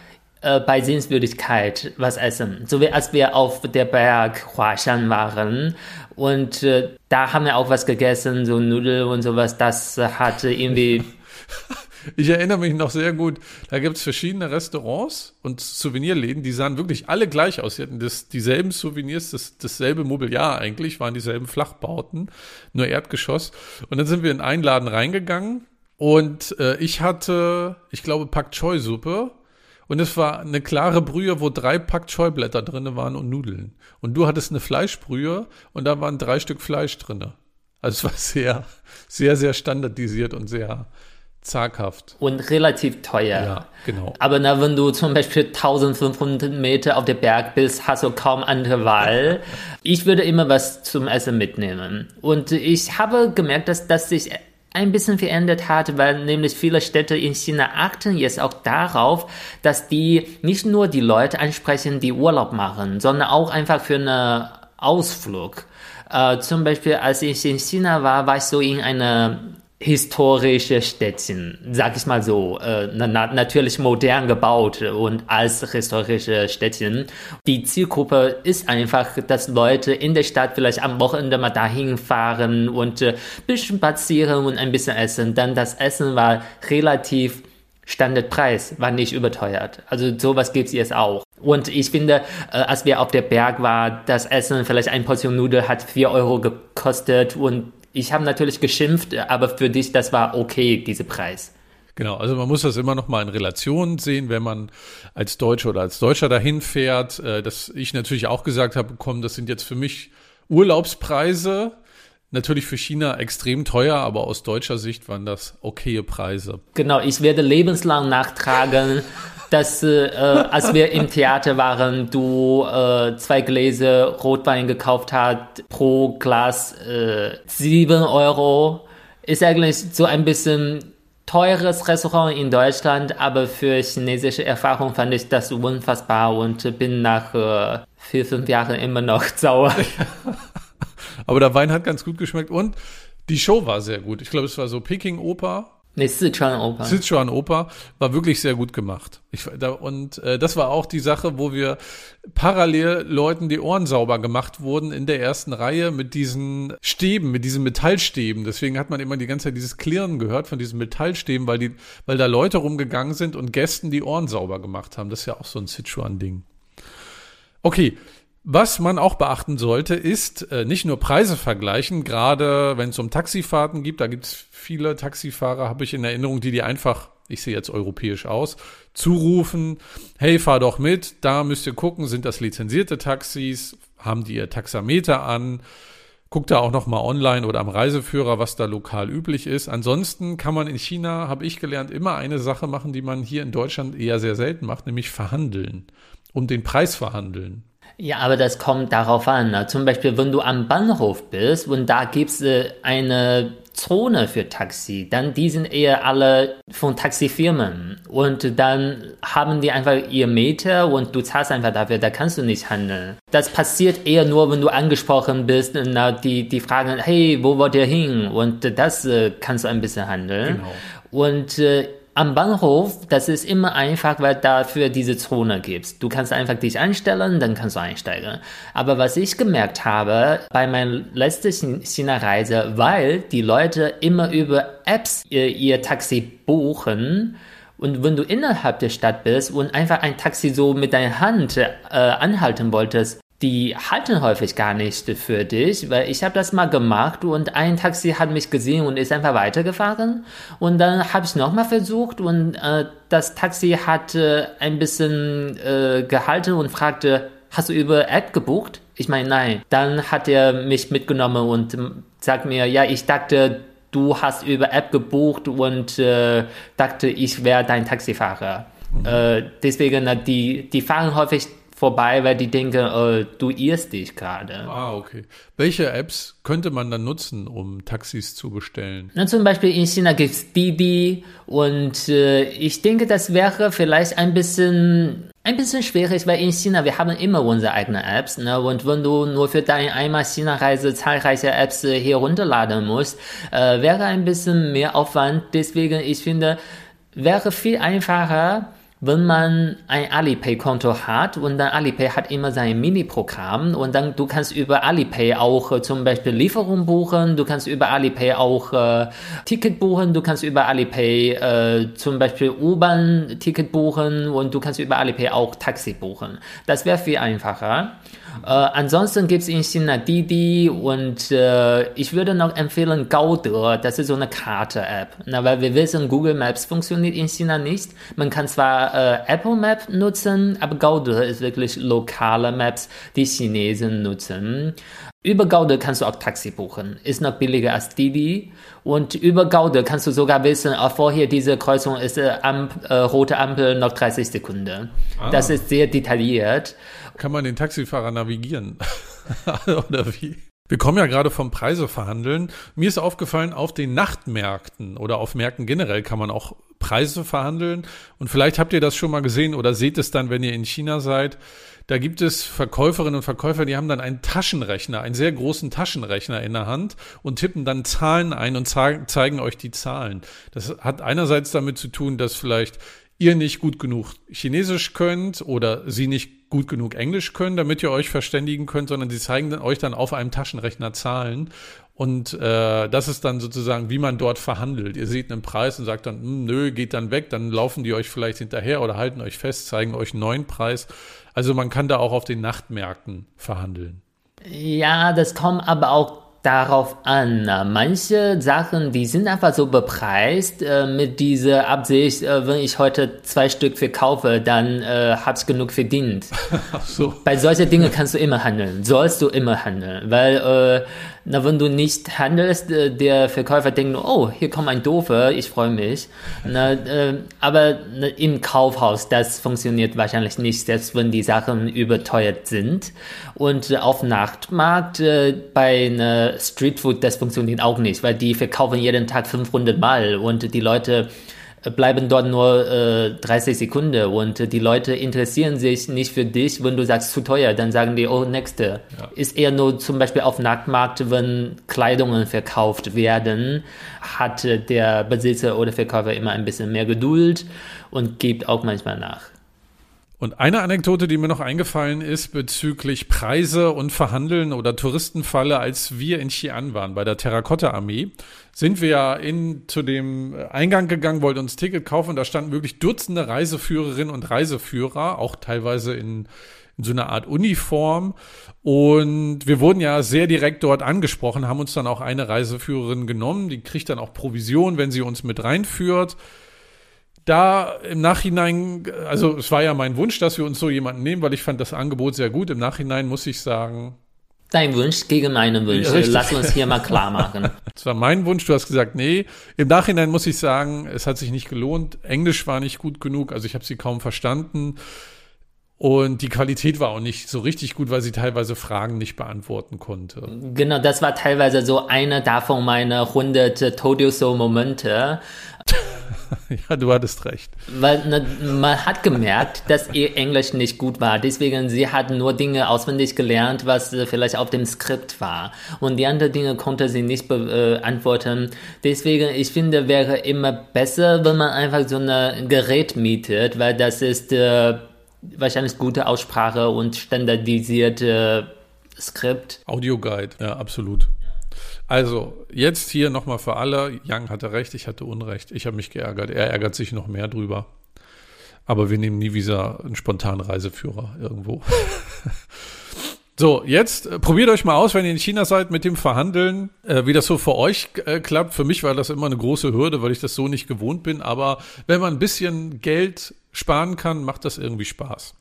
[0.42, 2.64] äh, bei Sehenswürdigkeit was essen.
[2.66, 5.74] So wie als wir auf der Berg Huashan waren
[6.18, 9.56] und äh, da haben wir auch was gegessen, so Nudeln und sowas.
[9.56, 11.04] Das hatte irgendwie.
[12.16, 13.38] Ich erinnere mich noch sehr gut,
[13.70, 17.76] da gibt es verschiedene Restaurants und Souvenirläden, die sahen wirklich alle gleich aus.
[17.76, 22.30] Sie hatten das, dieselben Souvenirs, das, dasselbe Mobiliar eigentlich, waren dieselben Flachbauten,
[22.72, 23.52] nur Erdgeschoss.
[23.90, 28.52] Und dann sind wir in einen Laden reingegangen und äh, ich hatte, ich glaube, Pak
[28.52, 29.32] Choi Suppe
[29.88, 33.74] und es war eine klare Brühe, wo drei Pack Scheublätter drin waren und Nudeln.
[34.00, 37.32] Und du hattest eine Fleischbrühe und da waren drei Stück Fleisch drin.
[37.80, 38.64] Also es war sehr,
[39.08, 40.86] sehr, sehr standardisiert und sehr
[41.48, 42.16] zaghaft.
[42.18, 43.42] Und relativ teuer.
[43.42, 44.14] Ja, genau.
[44.18, 48.42] Aber na, wenn du zum Beispiel 1500 Meter auf dem Berg bist, hast du kaum
[48.44, 49.40] andere Wahl.
[49.82, 52.08] ich würde immer was zum Essen mitnehmen.
[52.20, 54.30] Und ich habe gemerkt, dass das sich
[54.72, 59.30] ein bisschen verändert hat, weil nämlich viele Städte in China achten jetzt auch darauf,
[59.62, 64.48] dass die nicht nur die Leute ansprechen, die Urlaub machen, sondern auch einfach für einen
[64.76, 65.64] Ausflug.
[66.10, 69.40] Äh, zum Beispiel, als ich in China war, war ich so in einer
[69.80, 77.06] historische Städtchen, sag ich mal so, äh, na, natürlich modern gebaut und als historische Städtchen.
[77.46, 82.68] Die Zielgruppe ist einfach, dass Leute in der Stadt vielleicht am Wochenende mal dahin fahren
[82.68, 83.14] und äh,
[83.46, 85.34] bisschen spazieren und ein bisschen essen.
[85.34, 87.44] Dann das Essen war relativ
[87.86, 89.82] Standardpreis, war nicht überteuert.
[89.86, 91.22] Also sowas gibt's jetzt auch.
[91.40, 95.36] Und ich finde, äh, als wir auf der Berg waren, das Essen, vielleicht ein Portion
[95.36, 100.36] Nudel hat vier Euro gekostet und ich habe natürlich geschimpft, aber für dich, das war
[100.36, 101.52] okay, dieser Preis.
[101.98, 104.70] Genau, also man muss das immer noch mal in Relation sehen, wenn man
[105.14, 109.20] als Deutscher oder als Deutscher dahin fährt, äh, dass ich natürlich auch gesagt habe, komm,
[109.20, 110.12] das sind jetzt für mich
[110.48, 111.72] Urlaubspreise,
[112.30, 116.60] natürlich für China extrem teuer, aber aus deutscher Sicht waren das okaye Preise.
[116.74, 119.02] Genau, ich werde lebenslang nachtragen,
[119.50, 126.18] dass äh, als wir im Theater waren, du äh, zwei Gläser Rotwein gekauft hast, pro
[126.18, 128.86] Glas äh, 7 Euro.
[129.22, 130.94] Ist eigentlich so ein bisschen
[131.26, 137.34] teures Restaurant in Deutschland, aber für chinesische Erfahrung fand ich das unfassbar und bin nach
[137.34, 139.74] äh, vier, fünf Jahren immer noch sauer.
[141.26, 142.76] aber der Wein hat ganz gut geschmeckt und
[143.28, 144.22] die Show war sehr gut.
[144.22, 146.84] Ich glaube, es war so Peking Oper Nee, Sichuan Oper.
[146.84, 149.20] Sichuan Oper war wirklich sehr gut gemacht.
[149.32, 151.76] Ich, da, und äh, das war auch die Sache, wo wir
[152.34, 157.44] parallel Leuten die Ohren sauber gemacht wurden in der ersten Reihe mit diesen Stäben, mit
[157.44, 158.44] diesen Metallstäben.
[158.44, 161.72] Deswegen hat man immer die ganze Zeit dieses Klirren gehört von diesen Metallstäben, weil die,
[162.06, 165.10] weil da Leute rumgegangen sind und Gästen die Ohren sauber gemacht haben.
[165.10, 166.44] Das ist ja auch so ein Sichuan-Ding.
[167.62, 167.98] Okay,
[168.50, 173.10] was man auch beachten sollte, ist äh, nicht nur Preise vergleichen, gerade wenn es um
[173.10, 177.42] Taxifahrten gibt, da gibt es viele Taxifahrer, habe ich in Erinnerung, die die einfach, ich
[177.42, 178.56] sehe jetzt europäisch aus,
[178.94, 179.76] zurufen,
[180.16, 184.48] hey, fahr doch mit, da müsst ihr gucken, sind das lizenzierte Taxis, haben die ihr
[184.48, 185.60] Taxameter an,
[186.30, 189.68] guckt da auch noch mal online oder am Reiseführer, was da lokal üblich ist.
[189.68, 193.42] Ansonsten kann man in China, habe ich gelernt, immer eine Sache machen, die man hier
[193.42, 195.86] in Deutschland eher sehr selten macht, nämlich verhandeln,
[196.32, 197.64] um den Preis verhandeln.
[198.00, 199.50] Ja, aber das kommt darauf an.
[199.50, 199.66] Ne?
[199.66, 205.08] Zum Beispiel, wenn du am Bahnhof bist und da gibt's äh, eine Zone für Taxi,
[205.08, 211.14] dann die sind eher alle von Taxifirmen und dann haben die einfach ihr Meter und
[211.14, 213.16] du zahlst einfach dafür, da kannst du nicht handeln.
[213.30, 217.76] Das passiert eher nur, wenn du angesprochen bist und die, die fragen, hey, wo wollt
[217.76, 218.26] ihr hin?
[218.26, 220.56] Und das äh, kannst du ein bisschen handeln.
[220.56, 220.72] Genau.
[221.10, 226.02] Und äh, am Bahnhof, das ist immer einfach, weil dafür diese Zone gibt.
[226.02, 228.40] Du kannst einfach dich einstellen, dann kannst du einsteigen.
[228.74, 235.22] Aber was ich gemerkt habe bei meiner letzten China-Reise, weil die Leute immer über Apps
[235.30, 237.36] ihr, ihr Taxi buchen,
[237.80, 241.56] und wenn du innerhalb der Stadt bist und einfach ein Taxi so mit deiner Hand
[241.56, 246.66] äh, anhalten wolltest, die halten häufig gar nicht für dich, weil ich habe das mal
[246.66, 250.24] gemacht und ein Taxi hat mich gesehen und ist einfach weitergefahren
[250.58, 256.04] und dann habe ich nochmal versucht und äh, das Taxi hat äh, ein bisschen äh,
[256.08, 258.80] gehalten und fragte, hast du über App gebucht?
[258.96, 259.62] Ich meine, nein.
[259.70, 261.78] Dann hat er mich mitgenommen und
[262.20, 263.60] sagt mir, ja, ich dachte,
[263.92, 266.44] du hast über App gebucht und äh,
[266.76, 268.66] dachte, ich wäre dein Taxifahrer.
[268.92, 269.06] Mhm.
[269.06, 271.46] Äh, deswegen, die, die fahren häufig
[271.78, 274.66] vorbei, weil die denken, äh, du irrst dich gerade.
[274.68, 275.22] Ah, okay.
[275.56, 279.10] Welche Apps könnte man dann nutzen, um Taxis zu bestellen?
[279.14, 284.18] Na, zum Beispiel in China gibt es Didi und äh, ich denke, das wäre vielleicht
[284.18, 288.60] ein bisschen ein bisschen schwierig, weil in China wir haben immer unsere eigenen Apps, ne?
[288.60, 293.18] Und wenn du nur für deine einmal China-Reise zahlreiche Apps äh, hier runterladen musst,
[293.50, 295.44] äh, wäre ein bisschen mehr Aufwand.
[295.54, 296.58] Deswegen, ich finde,
[297.14, 303.74] wäre viel einfacher, wenn man ein Alipay-Konto hat und dann Alipay hat immer sein Mini-Programm
[303.74, 307.90] und dann du kannst über Alipay auch äh, zum Beispiel Lieferung buchen, du kannst über
[307.90, 309.06] Alipay auch äh,
[309.44, 314.98] Ticket buchen, du kannst über Alipay äh, zum Beispiel U-Bahn-Ticket buchen und du kannst über
[314.98, 316.38] Alipay auch Taxi buchen.
[316.66, 317.92] Das wäre viel einfacher.
[318.44, 323.98] Äh, ansonsten gibt es in China Didi und äh, ich würde noch empfehlen Gaode, das
[323.98, 325.16] ist so eine Karte-App.
[325.26, 327.90] weil wir wissen, Google Maps funktioniert in China nicht.
[328.16, 334.02] Man kann zwar äh, Apple Map nutzen, aber Gaode ist wirklich lokale Maps, die Chinesen
[334.02, 334.74] nutzen.
[335.24, 336.96] Über Gaude kannst du auch Taxi buchen.
[337.02, 338.52] Ist noch billiger als Didi.
[338.84, 342.94] Und über Gaude kannst du sogar wissen, oh, vorher diese Kreuzung ist äh, Amp, äh,
[342.94, 344.90] rote Ampel noch 30 Sekunden.
[345.20, 345.30] Ah.
[345.30, 346.76] Das ist sehr detailliert.
[347.18, 348.78] Kann man den Taxifahrer navigieren?
[349.66, 350.36] Oder wie?
[350.68, 352.52] Wir kommen ja gerade vom Preise verhandeln.
[352.76, 357.86] Mir ist aufgefallen, auf den Nachtmärkten oder auf Märkten generell kann man auch Preise verhandeln.
[358.18, 360.66] Und vielleicht habt ihr das schon mal gesehen oder seht es dann, wenn ihr in
[360.66, 361.38] China seid.
[361.86, 366.42] Da gibt es Verkäuferinnen und Verkäufer, die haben dann einen Taschenrechner, einen sehr großen Taschenrechner
[366.42, 370.20] in der Hand und tippen dann Zahlen ein und zeigen euch die Zahlen.
[370.50, 372.78] Das hat einerseits damit zu tun, dass vielleicht
[373.18, 377.90] ihr nicht gut genug Chinesisch könnt oder sie nicht gut genug Englisch können, damit ihr
[377.90, 381.50] euch verständigen könnt, sondern sie zeigen euch dann auf einem Taschenrechner Zahlen
[381.98, 384.96] und äh, das ist dann sozusagen, wie man dort verhandelt.
[384.96, 387.92] Ihr seht einen Preis und sagt dann, hm, nö, geht dann weg, dann laufen die
[387.92, 390.86] euch vielleicht hinterher oder halten euch fest, zeigen euch einen neuen Preis.
[391.34, 394.00] Also man kann da auch auf den Nachtmärkten verhandeln.
[394.48, 397.44] Ja, das kommt aber auch darauf an.
[397.72, 403.22] Manche Sachen, die sind einfach so bepreist äh, mit dieser Absicht, äh, wenn ich heute
[403.22, 406.26] zwei Stück verkaufe, dann äh, habe ich genug verdient.
[406.84, 407.12] so.
[407.24, 410.86] Bei solchen Dingen kannst du immer handeln, sollst du immer handeln, weil äh,
[411.24, 415.32] na, wenn du nicht handelst, äh, der Verkäufer denkt nur, oh, hier kommt ein Doofer,
[415.32, 416.08] ich freue mich.
[416.44, 417.78] Na, äh, aber
[418.16, 422.92] im Kaufhaus, das funktioniert wahrscheinlich nicht, selbst wenn die Sachen überteuert sind.
[423.34, 429.06] Und auf Nachtmarkt, äh, bei einer Streetfood, das funktioniert auch nicht, weil die verkaufen jeden
[429.06, 431.08] Tag 500 Mal und die Leute
[431.76, 436.62] bleiben dort nur äh, 30 Sekunden und äh, die Leute interessieren sich nicht für dich,
[436.62, 438.80] wenn du sagst zu teuer, dann sagen die, oh, nächste.
[438.98, 439.10] Ja.
[439.14, 443.64] Ist eher nur zum Beispiel auf Nachtmarkt, wenn Kleidungen verkauft werden,
[444.00, 447.44] hat äh, der Besitzer oder Verkäufer immer ein bisschen mehr Geduld
[447.90, 449.22] und gibt auch manchmal nach.
[450.20, 456.00] Und eine Anekdote, die mir noch eingefallen ist bezüglich Preise und Verhandeln oder Touristenfalle, als
[456.00, 458.10] wir in Xi'an waren bei der Terrakotta-Armee,
[458.52, 462.10] sind wir ja in, zu dem Eingang gegangen, wollten uns Ticket kaufen.
[462.10, 466.26] Und da standen wirklich Dutzende Reiseführerinnen und Reiseführer, auch teilweise in,
[466.76, 468.14] in so einer Art Uniform.
[468.64, 473.48] Und wir wurden ja sehr direkt dort angesprochen, haben uns dann auch eine Reiseführerin genommen,
[473.48, 476.16] die kriegt dann auch Provision, wenn sie uns mit reinführt
[477.28, 481.22] da im Nachhinein, also es war ja mein Wunsch, dass wir uns so jemanden nehmen,
[481.22, 482.50] weil ich fand das Angebot sehr gut.
[482.50, 483.96] Im Nachhinein muss ich sagen.
[484.50, 486.00] Dein Wunsch gegen meine Wünsche.
[486.00, 487.50] Ja, Lass uns hier mal klar machen.
[487.76, 489.24] Es war mein Wunsch, du hast gesagt, nee.
[489.56, 491.98] Im Nachhinein muss ich sagen, es hat sich nicht gelohnt.
[492.02, 494.74] Englisch war nicht gut genug, also ich habe sie kaum verstanden.
[495.76, 499.78] Und die Qualität war auch nicht so richtig gut, weil sie teilweise Fragen nicht beantworten
[499.78, 500.28] konnte.
[500.54, 505.20] Genau, das war teilweise so eine davon meine 100 Told You So Momente.
[506.68, 507.50] ja, du hattest recht.
[507.68, 511.18] Weil ne, man hat gemerkt, dass ihr Englisch nicht gut war.
[511.18, 515.52] Deswegen, sie hat nur Dinge auswendig gelernt, was äh, vielleicht auf dem Skript war.
[515.80, 518.50] Und die anderen Dinge konnte sie nicht beantworten.
[518.84, 524.02] Deswegen, ich finde, wäre immer besser, wenn man einfach so ein Gerät mietet, weil das
[524.02, 524.74] ist äh,
[525.22, 528.48] wahrscheinlich gute Aussprache und standardisierte
[528.98, 529.60] Skript.
[529.66, 531.08] Audioguide, ja, absolut.
[531.88, 533.98] Also, jetzt hier nochmal für alle.
[534.06, 535.50] Young hatte recht, ich hatte Unrecht.
[535.50, 536.28] Ich habe mich geärgert.
[536.28, 537.66] Er ärgert sich noch mehr drüber.
[538.66, 541.62] Aber wir nehmen nie wieder einen spontanen Reiseführer irgendwo.
[543.38, 546.68] so, jetzt äh, probiert euch mal aus, wenn ihr in China seid, mit dem Verhandeln,
[546.86, 548.52] äh, wie das so für euch äh, klappt.
[548.52, 551.22] Für mich war das immer eine große Hürde, weil ich das so nicht gewohnt bin.
[551.22, 555.34] Aber wenn man ein bisschen Geld sparen kann, macht das irgendwie Spaß.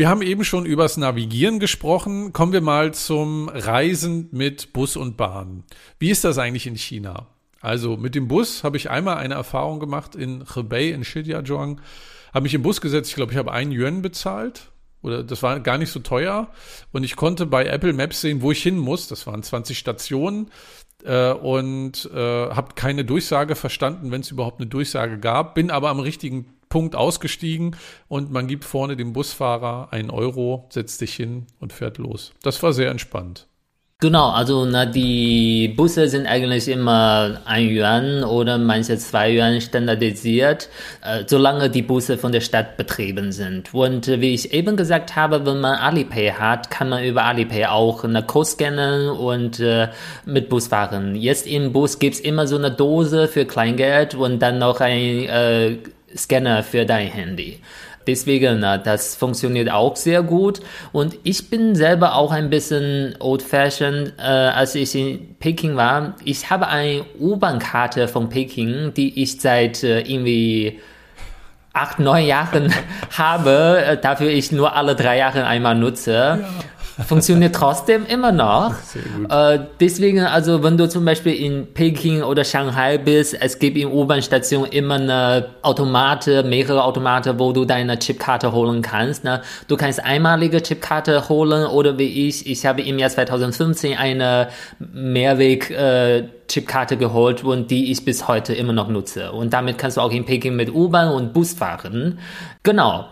[0.00, 2.32] Wir haben eben schon übers Navigieren gesprochen.
[2.32, 5.62] Kommen wir mal zum Reisen mit Bus und Bahn.
[5.98, 7.26] Wie ist das eigentlich in China?
[7.60, 11.82] Also mit dem Bus habe ich einmal eine Erfahrung gemacht in Hebei in Shijiazhuang.
[12.32, 13.10] habe mich im Bus gesetzt.
[13.10, 14.70] Ich glaube, ich habe einen Yuan bezahlt.
[15.02, 16.48] Oder das war gar nicht so teuer.
[16.92, 19.06] Und ich konnte bei Apple Maps sehen, wo ich hin muss.
[19.06, 20.50] Das waren 20 Stationen.
[21.04, 25.54] Äh, und äh, habe keine Durchsage verstanden, wenn es überhaupt eine Durchsage gab.
[25.54, 27.76] Bin aber am richtigen Punkt ausgestiegen
[28.08, 32.32] und man gibt vorne dem Busfahrer einen Euro, setzt dich hin und fährt los.
[32.42, 33.48] Das war sehr entspannt.
[34.02, 40.70] Genau, also na, die Busse sind eigentlich immer ein Yuan oder manche zwei Yuan standardisiert,
[41.04, 43.74] äh, solange die Busse von der Stadt betrieben sind.
[43.74, 47.66] Und äh, wie ich eben gesagt habe, wenn man Alipay hat, kann man über Alipay
[47.66, 49.88] auch eine Code scannen und äh,
[50.24, 51.14] mit Bus fahren.
[51.14, 55.76] Jetzt im Bus gibt's immer so eine Dose für Kleingeld und dann noch ein äh,
[56.16, 57.60] Scanner für dein Handy.
[58.06, 60.60] Deswegen, das funktioniert auch sehr gut.
[60.92, 66.14] Und ich bin selber auch ein bisschen old-fashioned, äh, als ich in Peking war.
[66.24, 70.80] Ich habe eine U-Bahn-Karte von Peking, die ich seit äh, irgendwie
[71.72, 72.74] acht, neun Jahren
[73.16, 76.40] habe, äh, dafür ich nur alle drei Jahre einmal nutze.
[76.42, 76.48] Ja
[77.06, 78.74] funktioniert trotzdem immer noch.
[79.28, 83.88] Äh, deswegen, also wenn du zum Beispiel in Peking oder Shanghai bist, es gibt in
[83.88, 89.22] U-Bahn-Stationen immer eine Automate, mehrere Automate, wo du deine Chipkarte holen kannst.
[89.22, 89.42] Ne?
[89.68, 95.70] Du kannst einmalige Chipkarte holen oder wie ich, ich habe im Jahr 2015 eine Mehrweg
[95.70, 99.32] äh, Chipkarte geholt und die ich bis heute immer noch nutze.
[99.32, 102.18] Und damit kannst du auch in Peking mit U-Bahn und Bus fahren.
[102.62, 103.06] Genau.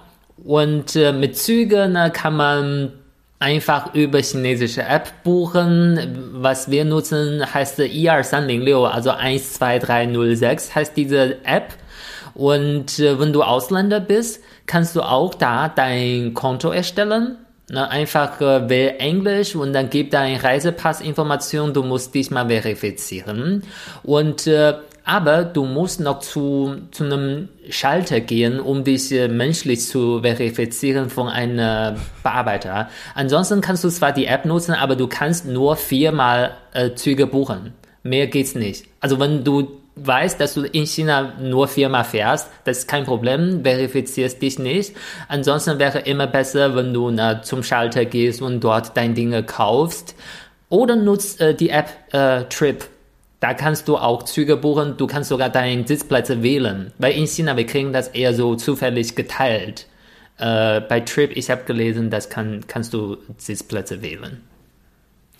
[0.44, 2.92] Und äh, mit Zügen ne, kann man
[3.38, 6.30] einfach über chinesische App buchen.
[6.32, 11.74] Was wir nutzen, heißt 12306, also 12306 heißt diese App.
[12.34, 17.36] Und äh, wenn du Ausländer bist, kannst du auch da dein Konto erstellen.
[17.74, 21.74] Einfach äh, wähl Englisch und dann gib deine Reisepassinformation.
[21.74, 23.62] Du musst dich mal verifizieren.
[24.04, 24.74] Und äh,
[25.08, 31.08] aber du musst noch zu, zu einem Schalter gehen, um dich äh, menschlich zu verifizieren
[31.08, 32.90] von einem Bearbeiter.
[33.14, 37.72] Ansonsten kannst du zwar die App nutzen, aber du kannst nur viermal äh, Züge buchen.
[38.02, 38.84] Mehr geht's nicht.
[39.00, 43.62] Also wenn du weißt, dass du in China nur viermal fährst, das ist kein Problem,
[43.64, 44.94] verifizierst dich nicht.
[45.28, 50.14] Ansonsten wäre immer besser, wenn du na, zum Schalter gehst und dort deine Dinge kaufst.
[50.68, 52.84] Oder nutzt äh, die App äh, Trip
[53.40, 56.92] da kannst du auch Züge buchen, du kannst sogar deinen Sitzplätze wählen.
[56.98, 59.86] Weil in China, wir kriegen das eher so zufällig geteilt.
[60.38, 64.42] Äh, bei Trip, ich habe gelesen, das kann, kannst du Sitzplätze wählen.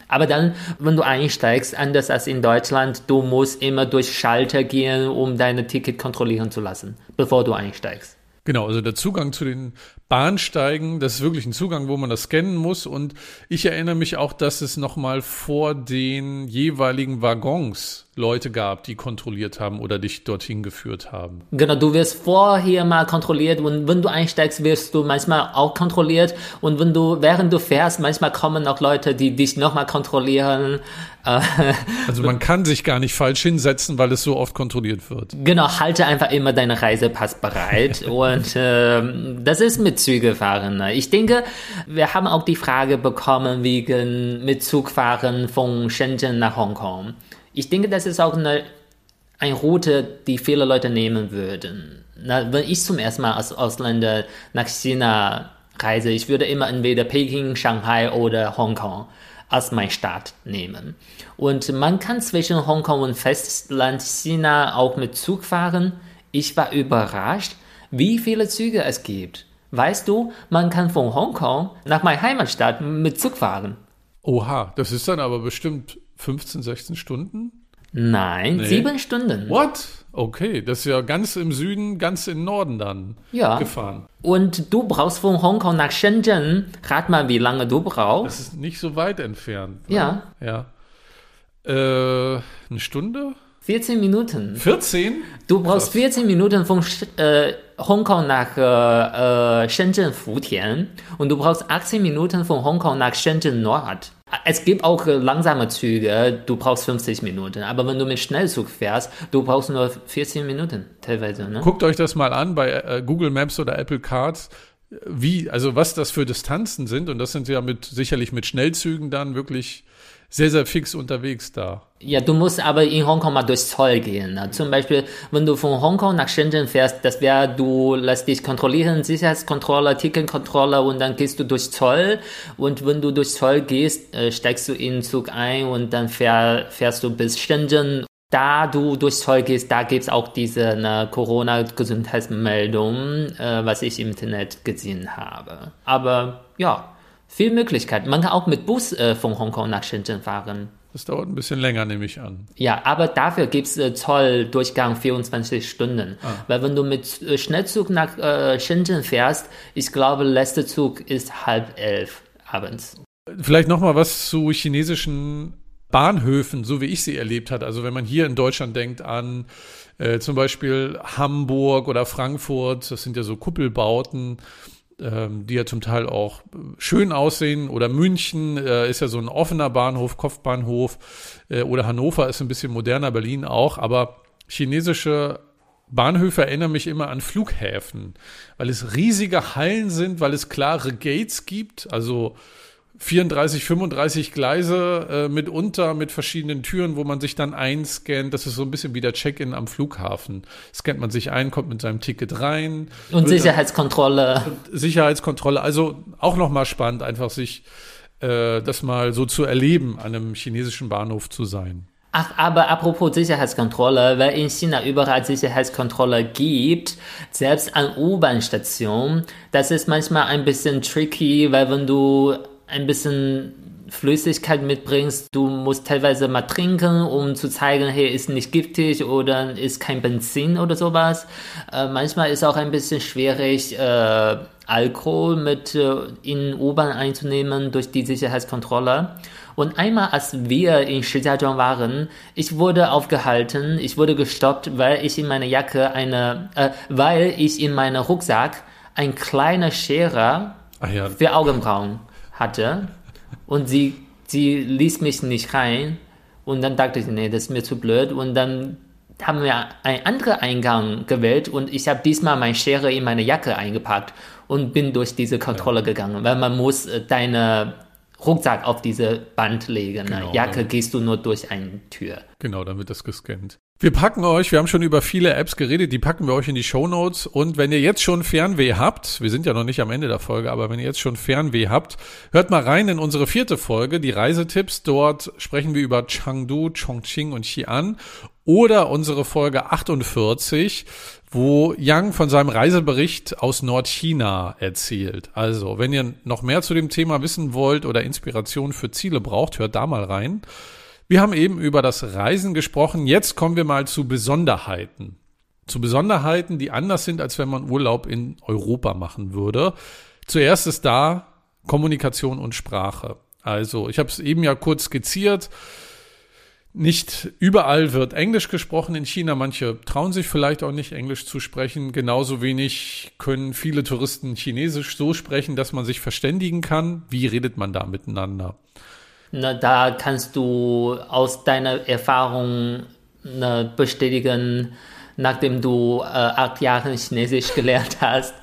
[0.09, 5.09] Aber dann, wenn du einsteigst, anders als in Deutschland, du musst immer durch Schalter gehen,
[5.09, 8.18] um deine Ticket kontrollieren zu lassen, bevor du einsteigst.
[8.49, 9.75] Genau, also der Zugang zu den
[10.09, 12.87] Bahnsteigen, das ist wirklich ein Zugang, wo man das scannen muss.
[12.87, 13.13] Und
[13.51, 19.61] ich erinnere mich auch, dass es nochmal vor den jeweiligen Waggons Leute gab, die kontrolliert
[19.61, 21.43] haben oder dich dorthin geführt haben.
[21.53, 26.35] Genau, du wirst vorher mal kontrolliert und wenn du einsteigst, wirst du manchmal auch kontrolliert
[26.61, 30.81] und wenn du, während du fährst, manchmal kommen auch Leute, die dich nochmal kontrollieren.
[32.09, 35.37] also man kann sich gar nicht falsch hinsetzen, weil es so oft kontrolliert wird.
[35.45, 39.03] Genau, halte einfach immer deinen Reisepass bereit und äh,
[39.43, 40.79] das ist mit Zügefahren.
[40.79, 40.95] Ne?
[40.95, 41.45] Ich denke,
[41.87, 47.15] wir haben auch die Frage bekommen wegen mit Zugfahren von Shenzhen nach Hongkong.
[47.59, 48.63] Ich denke, das ist auch eine,
[49.41, 52.05] eine Route, die viele Leute nehmen würden.
[52.17, 57.03] Na, wenn ich zum ersten Mal als Ausländer nach China reise, ich würde immer entweder
[57.03, 59.07] Peking, Shanghai oder Hongkong
[59.49, 60.95] als mein Stadt nehmen.
[61.37, 65.95] Und man kann zwischen Hongkong und Festland China auch mit Zug fahren.
[66.31, 67.57] Ich war überrascht,
[67.91, 69.47] wie viele Züge es gibt.
[69.73, 73.77] Weißt du, man kann von Hongkong nach meiner Heimatstadt mit Zug fahren.
[74.23, 77.53] Oha, das ist dann aber bestimmt 15, 16 Stunden?
[77.93, 78.67] Nein, nee.
[78.67, 79.49] sieben Stunden.
[79.49, 79.87] What?
[80.13, 83.59] Okay, das ist ja ganz im Süden, ganz im Norden dann ja.
[83.59, 84.07] gefahren.
[84.21, 88.41] Und du brauchst von Hongkong nach Shenzhen, rat mal, wie lange du brauchst.
[88.41, 89.89] Das ist nicht so weit entfernt.
[89.89, 89.97] Ne?
[89.97, 90.23] Ja.
[90.41, 90.67] Ja.
[91.65, 93.35] Äh, eine Stunde?
[93.61, 94.57] 14 Minuten.
[94.57, 95.23] 14?
[95.47, 96.01] Du brauchst Krass.
[96.01, 96.83] 14 Minuten von
[97.17, 103.15] äh, Hongkong nach äh, äh, Shenzhen Futian und du brauchst 18 Minuten von Hongkong nach
[103.15, 104.11] Shenzhen Nord.
[104.45, 107.63] Es gibt auch äh, langsame Züge, du brauchst 50 Minuten.
[107.63, 111.49] Aber wenn du mit Schnellzug fährst, du brauchst nur 14 Minuten teilweise.
[111.49, 111.61] Ne?
[111.61, 114.51] Guckt euch das mal an bei äh, Google Maps oder Apple Cards,
[115.07, 117.09] wie, also was das für Distanzen sind.
[117.09, 119.85] Und das sind ja mit sicherlich mit Schnellzügen dann wirklich
[120.31, 121.83] sehr, sehr fix unterwegs da.
[122.01, 124.35] Ja, du musst aber in Hongkong mal durchs Zoll gehen.
[124.35, 124.51] Ne?
[124.51, 129.03] Zum Beispiel, wenn du von Hongkong nach Shenzhen fährst, das wäre, du lässt dich kontrollieren,
[129.03, 132.21] Sicherheitskontrolle, Ticketkontrolle und dann gehst du durchs Zoll.
[132.57, 136.09] Und wenn du durchs Zoll gehst, äh, steigst du in den Zug ein und dann
[136.09, 140.77] fähr, fährst du bis Shenzhen da du durchs Zoll gehst, da gibt es auch diese
[140.77, 142.95] ne, Corona-Gesundheitsmeldung,
[143.39, 145.73] äh, was ich im Internet gesehen habe.
[145.87, 146.95] Aber ja,
[147.29, 148.07] viel Möglichkeit.
[148.07, 150.71] Man kann auch mit Bus äh, von Hongkong nach Shenzhen fahren.
[150.93, 152.47] Das dauert ein bisschen länger, nehme ich an.
[152.57, 156.19] Ja, aber dafür gibt es äh, Zolldurchgang 24 Stunden.
[156.23, 156.45] Ah.
[156.49, 161.47] Weil wenn du mit äh, Schnellzug nach äh, Shenzhen fährst, ich glaube, letzter Zug ist
[161.47, 163.01] halb elf abends.
[163.39, 165.53] Vielleicht nochmal was zu chinesischen
[165.91, 167.67] Bahnhöfen, so wie ich sie erlebt habe.
[167.67, 169.45] Also wenn man hier in Deutschland denkt an
[169.99, 174.39] äh, zum Beispiel Hamburg oder Frankfurt, das sind ja so Kuppelbauten
[175.01, 176.43] ähm, die ja zum Teil auch
[176.79, 177.69] schön aussehen.
[177.69, 180.99] Oder München äh, ist ja so ein offener Bahnhof, Kopfbahnhof.
[181.49, 183.79] Äh, oder Hannover ist ein bisschen moderner, Berlin auch.
[183.79, 185.41] Aber chinesische
[185.91, 188.15] Bahnhöfe erinnern mich immer an Flughäfen,
[188.57, 192.37] weil es riesige Hallen sind, weil es klare Gates gibt, also
[192.99, 198.35] 34, 35 Gleise äh, mitunter mit verschiedenen Türen, wo man sich dann einscannt.
[198.35, 200.43] Das ist so ein bisschen wie der Check-in am Flughafen.
[200.75, 202.89] Scannt man sich ein, kommt mit seinem Ticket rein.
[203.13, 204.43] Und Sicherheitskontrolle.
[204.73, 205.61] Sicherheitskontrolle.
[205.61, 207.63] Also auch nochmal spannend, einfach sich
[208.21, 211.87] äh, das mal so zu erleben, an einem chinesischen Bahnhof zu sein.
[212.11, 216.97] Ach, aber apropos Sicherheitskontrolle, weil in China überall Sicherheitskontrolle gibt,
[217.31, 223.55] selbst an U-Bahn-Stationen, das ist manchmal ein bisschen tricky, weil wenn du ein bisschen
[223.91, 229.53] Flüssigkeit mitbringst, du musst teilweise mal trinken, um zu zeigen, hey, ist nicht giftig oder
[229.53, 231.27] ist kein Benzin oder sowas.
[231.73, 237.91] Äh, manchmal ist auch ein bisschen schwierig, äh, Alkohol mit äh, in U-Bahn einzunehmen durch
[237.91, 239.17] die Sicherheitskontrolle.
[239.57, 245.19] Und einmal, als wir in Shijiazhuang waren, ich wurde aufgehalten, ich wurde gestoppt, weil ich
[245.19, 248.63] in meiner Jacke eine, äh, weil ich in meinem Rucksack
[248.95, 250.55] ein kleiner Schere
[250.93, 251.09] ja.
[251.09, 252.01] für Augenbrauen
[252.39, 252.89] hatte
[253.47, 253.95] und sie,
[254.27, 255.99] sie ließ mich nicht rein
[256.45, 258.79] und dann dachte ich, nee, das ist mir zu blöd und dann
[259.23, 263.57] haben wir einen anderen Eingang gewählt und ich habe diesmal meine Schere in meine Jacke
[263.57, 264.15] eingepackt
[264.47, 267.75] und bin durch diese Kontrolle gegangen, weil man muss äh, deine
[268.25, 270.07] Rucksack auf diese Band legen.
[270.07, 272.23] Genau, Jacke dann, gehst du nur durch eine Tür.
[272.39, 273.59] Genau, dann wird das gescannt.
[273.81, 276.57] Wir packen euch, wir haben schon über viele Apps geredet, die packen wir euch in
[276.57, 277.29] die Show Notes.
[277.29, 280.19] Und wenn ihr jetzt schon Fernweh habt, wir sind ja noch nicht am Ende der
[280.19, 281.97] Folge, aber wenn ihr jetzt schon Fernweh habt,
[282.33, 284.83] hört mal rein in unsere vierte Folge, die Reisetipps.
[284.83, 287.95] Dort sprechen wir über Chengdu, Chongqing und Xi'an.
[288.45, 290.85] Oder unsere Folge 48,
[291.31, 295.31] wo Yang von seinem Reisebericht aus Nordchina erzählt.
[295.35, 299.61] Also, wenn ihr noch mehr zu dem Thema wissen wollt oder Inspiration für Ziele braucht,
[299.61, 300.43] hört da mal rein.
[301.11, 303.07] Wir haben eben über das Reisen gesprochen.
[303.07, 305.17] Jetzt kommen wir mal zu Besonderheiten.
[305.67, 309.73] Zu Besonderheiten, die anders sind, als wenn man Urlaub in Europa machen würde.
[310.27, 311.29] Zuerst ist da
[311.67, 313.17] Kommunikation und Sprache.
[313.41, 315.49] Also, ich habe es eben ja kurz skizziert.
[316.75, 319.35] Nicht überall wird Englisch gesprochen in China.
[319.35, 321.93] Manche trauen sich vielleicht auch nicht, Englisch zu sprechen.
[321.93, 327.05] Genauso wenig können viele Touristen Chinesisch so sprechen, dass man sich verständigen kann.
[327.09, 328.59] Wie redet man da miteinander?
[329.31, 332.85] Na, da kannst du aus deiner Erfahrung
[333.23, 334.73] na, bestätigen,
[335.17, 338.35] nachdem du äh, acht Jahre Chinesisch gelernt hast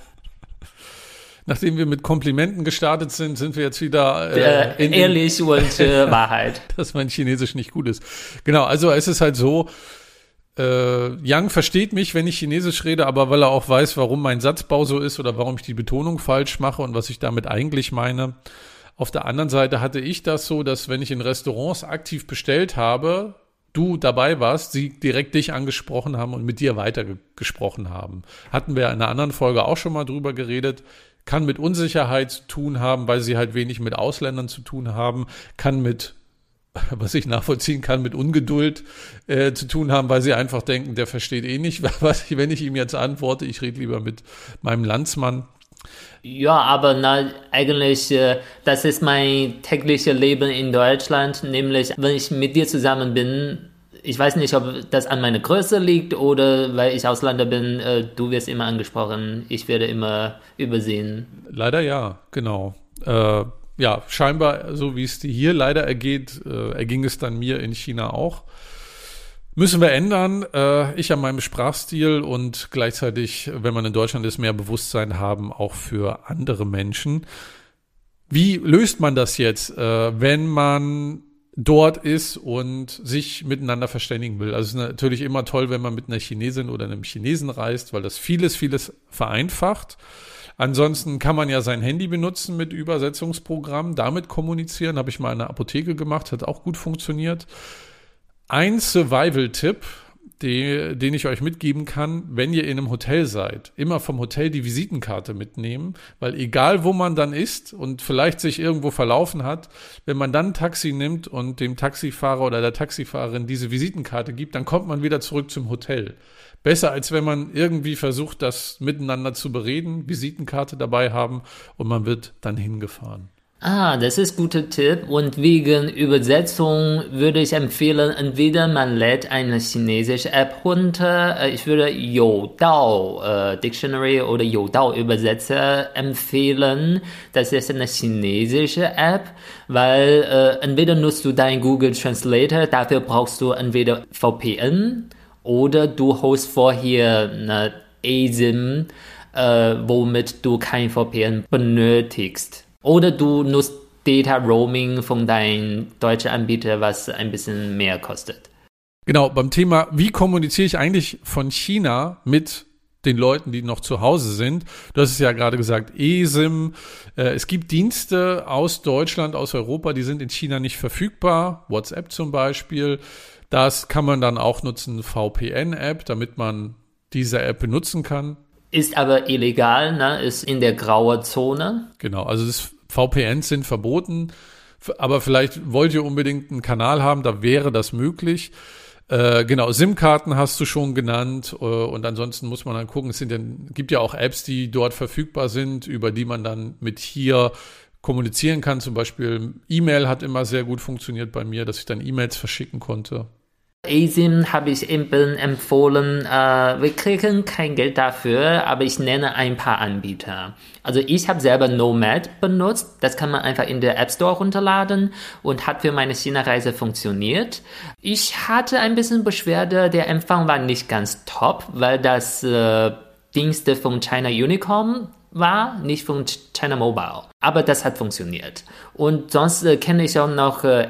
[1.46, 6.10] nachdem wir mit Komplimenten gestartet sind, sind wir jetzt wieder äh, in ehrlich und äh,
[6.10, 6.62] Wahrheit.
[6.76, 8.04] dass mein Chinesisch nicht gut ist.
[8.44, 9.70] Genau, also es ist halt so,
[10.58, 14.42] äh, Yang versteht mich, wenn ich Chinesisch rede, aber weil er auch weiß, warum mein
[14.42, 17.92] Satzbau so ist oder warum ich die Betonung falsch mache und was ich damit eigentlich
[17.92, 18.36] meine.
[18.98, 22.78] Auf der anderen Seite hatte ich das so, dass wenn ich in Restaurants aktiv bestellt
[22.78, 23.36] habe,
[23.74, 28.24] du dabei warst, sie direkt dich angesprochen haben und mit dir weitergesprochen haben.
[28.52, 30.84] Hatten wir in einer anderen Folge auch schon mal drüber geredet
[31.26, 35.26] kann mit Unsicherheit zu tun haben, weil sie halt wenig mit Ausländern zu tun haben,
[35.58, 36.16] kann mit
[36.92, 38.84] was ich nachvollziehen kann, mit Ungeduld
[39.28, 42.52] äh, zu tun haben, weil sie einfach denken, der versteht eh nicht, was ich, wenn
[42.52, 44.24] ich ihm jetzt antworte, ich rede lieber mit
[44.62, 45.48] meinem Landsmann.
[46.28, 52.32] Ja, aber na, eigentlich, äh, das ist mein tägliches Leben in Deutschland, nämlich wenn ich
[52.32, 53.60] mit dir zusammen bin,
[54.02, 58.08] ich weiß nicht, ob das an meiner Größe liegt oder weil ich Ausländer bin, äh,
[58.16, 61.28] du wirst immer angesprochen, ich werde immer übersehen.
[61.52, 62.74] Leider ja, genau.
[63.06, 63.44] Äh,
[63.78, 67.76] ja, scheinbar, so wie es dir hier leider ergeht, äh, erging es dann mir in
[67.76, 68.42] China auch.
[69.56, 70.46] Müssen wir ändern.
[70.54, 75.54] Äh, ich an meinem Sprachstil und gleichzeitig, wenn man in Deutschland ist, mehr Bewusstsein haben,
[75.54, 77.26] auch für andere Menschen.
[78.30, 81.24] Wie löst man das jetzt, äh, wenn man
[81.56, 84.54] dort ist und sich miteinander verständigen will.
[84.54, 87.94] Also es ist natürlich immer toll, wenn man mit einer Chinesin oder einem Chinesen reist,
[87.94, 89.98] weil das vieles, vieles vereinfacht.
[90.58, 94.98] Ansonsten kann man ja sein Handy benutzen mit Übersetzungsprogramm, damit kommunizieren.
[94.98, 97.48] Habe ich mal in der Apotheke gemacht, hat auch gut funktioniert.
[98.48, 99.86] Ein Survival-Tipp,
[100.42, 103.72] den, ich euch mitgeben kann, wenn ihr in einem Hotel seid.
[103.78, 108.60] Immer vom Hotel die Visitenkarte mitnehmen, weil egal wo man dann ist und vielleicht sich
[108.60, 109.70] irgendwo verlaufen hat,
[110.06, 114.56] wenn man dann ein Taxi nimmt und dem Taxifahrer oder der Taxifahrerin diese Visitenkarte gibt,
[114.56, 116.16] dann kommt man wieder zurück zum Hotel.
[116.64, 121.44] Besser als wenn man irgendwie versucht, das miteinander zu bereden, Visitenkarte dabei haben
[121.78, 123.30] und man wird dann hingefahren.
[123.68, 125.10] Ah, das ist guter Tipp.
[125.10, 131.38] Und wegen Übersetzung würde ich empfehlen, entweder man lädt eine chinesische App runter.
[131.40, 137.02] Äh, ich würde Youdao äh, Dictionary oder Youdao Übersetzer empfehlen.
[137.34, 139.32] Das ist eine chinesische App,
[139.68, 145.10] weil äh, entweder nutzt du deinen Google Translator, dafür brauchst du entweder VPN
[145.42, 147.74] oder du holst vorher eine
[148.06, 148.86] ASIM,
[149.34, 152.65] äh, womit du kein VPN benötigst.
[152.86, 153.74] Oder du nutzt
[154.04, 158.52] Data Roaming von deinem deutschen Anbieter, was ein bisschen mehr kostet.
[159.08, 162.68] Genau, beim Thema, wie kommuniziere ich eigentlich von China mit
[163.04, 164.66] den Leuten, die noch zu Hause sind.
[164.94, 166.74] Du hast es ja gerade gesagt, eSIM.
[167.16, 171.66] Äh, es gibt Dienste aus Deutschland, aus Europa, die sind in China nicht verfügbar.
[171.70, 173.00] WhatsApp zum Beispiel.
[173.50, 176.76] Das kann man dann auch nutzen, VPN-App, damit man
[177.14, 178.38] diese App benutzen kann.
[178.70, 180.22] Ist aber illegal, ne?
[180.22, 181.92] ist in der grauen Zone.
[181.98, 184.32] Genau, also das VPNs sind verboten,
[184.98, 188.52] aber vielleicht wollt ihr unbedingt einen Kanal haben, da wäre das möglich.
[189.08, 193.20] Äh, genau, SIM-Karten hast du schon genannt äh, und ansonsten muss man dann gucken, es
[193.20, 193.38] sind ja,
[193.74, 197.52] gibt ja auch Apps, die dort verfügbar sind, über die man dann mit hier
[198.02, 198.82] kommunizieren kann.
[198.82, 202.80] Zum Beispiel E-Mail hat immer sehr gut funktioniert bei mir, dass ich dann E-Mails verschicken
[202.80, 203.28] konnte.
[203.88, 206.26] ASIM habe ich eben empfohlen.
[206.26, 210.54] Äh, wir kriegen kein Geld dafür, aber ich nenne ein paar Anbieter.
[210.84, 212.98] Also ich habe selber Nomad benutzt.
[213.02, 217.62] Das kann man einfach in der App Store runterladen und hat für meine China-Reise funktioniert.
[218.02, 222.92] Ich hatte ein bisschen Beschwerde, der Empfang war nicht ganz top, weil das äh,
[223.34, 227.24] Dienste von China Unicom war, nicht von China Mobile.
[227.42, 228.64] Aber das hat funktioniert.
[228.94, 230.88] Und sonst äh, kenne ich auch noch äh,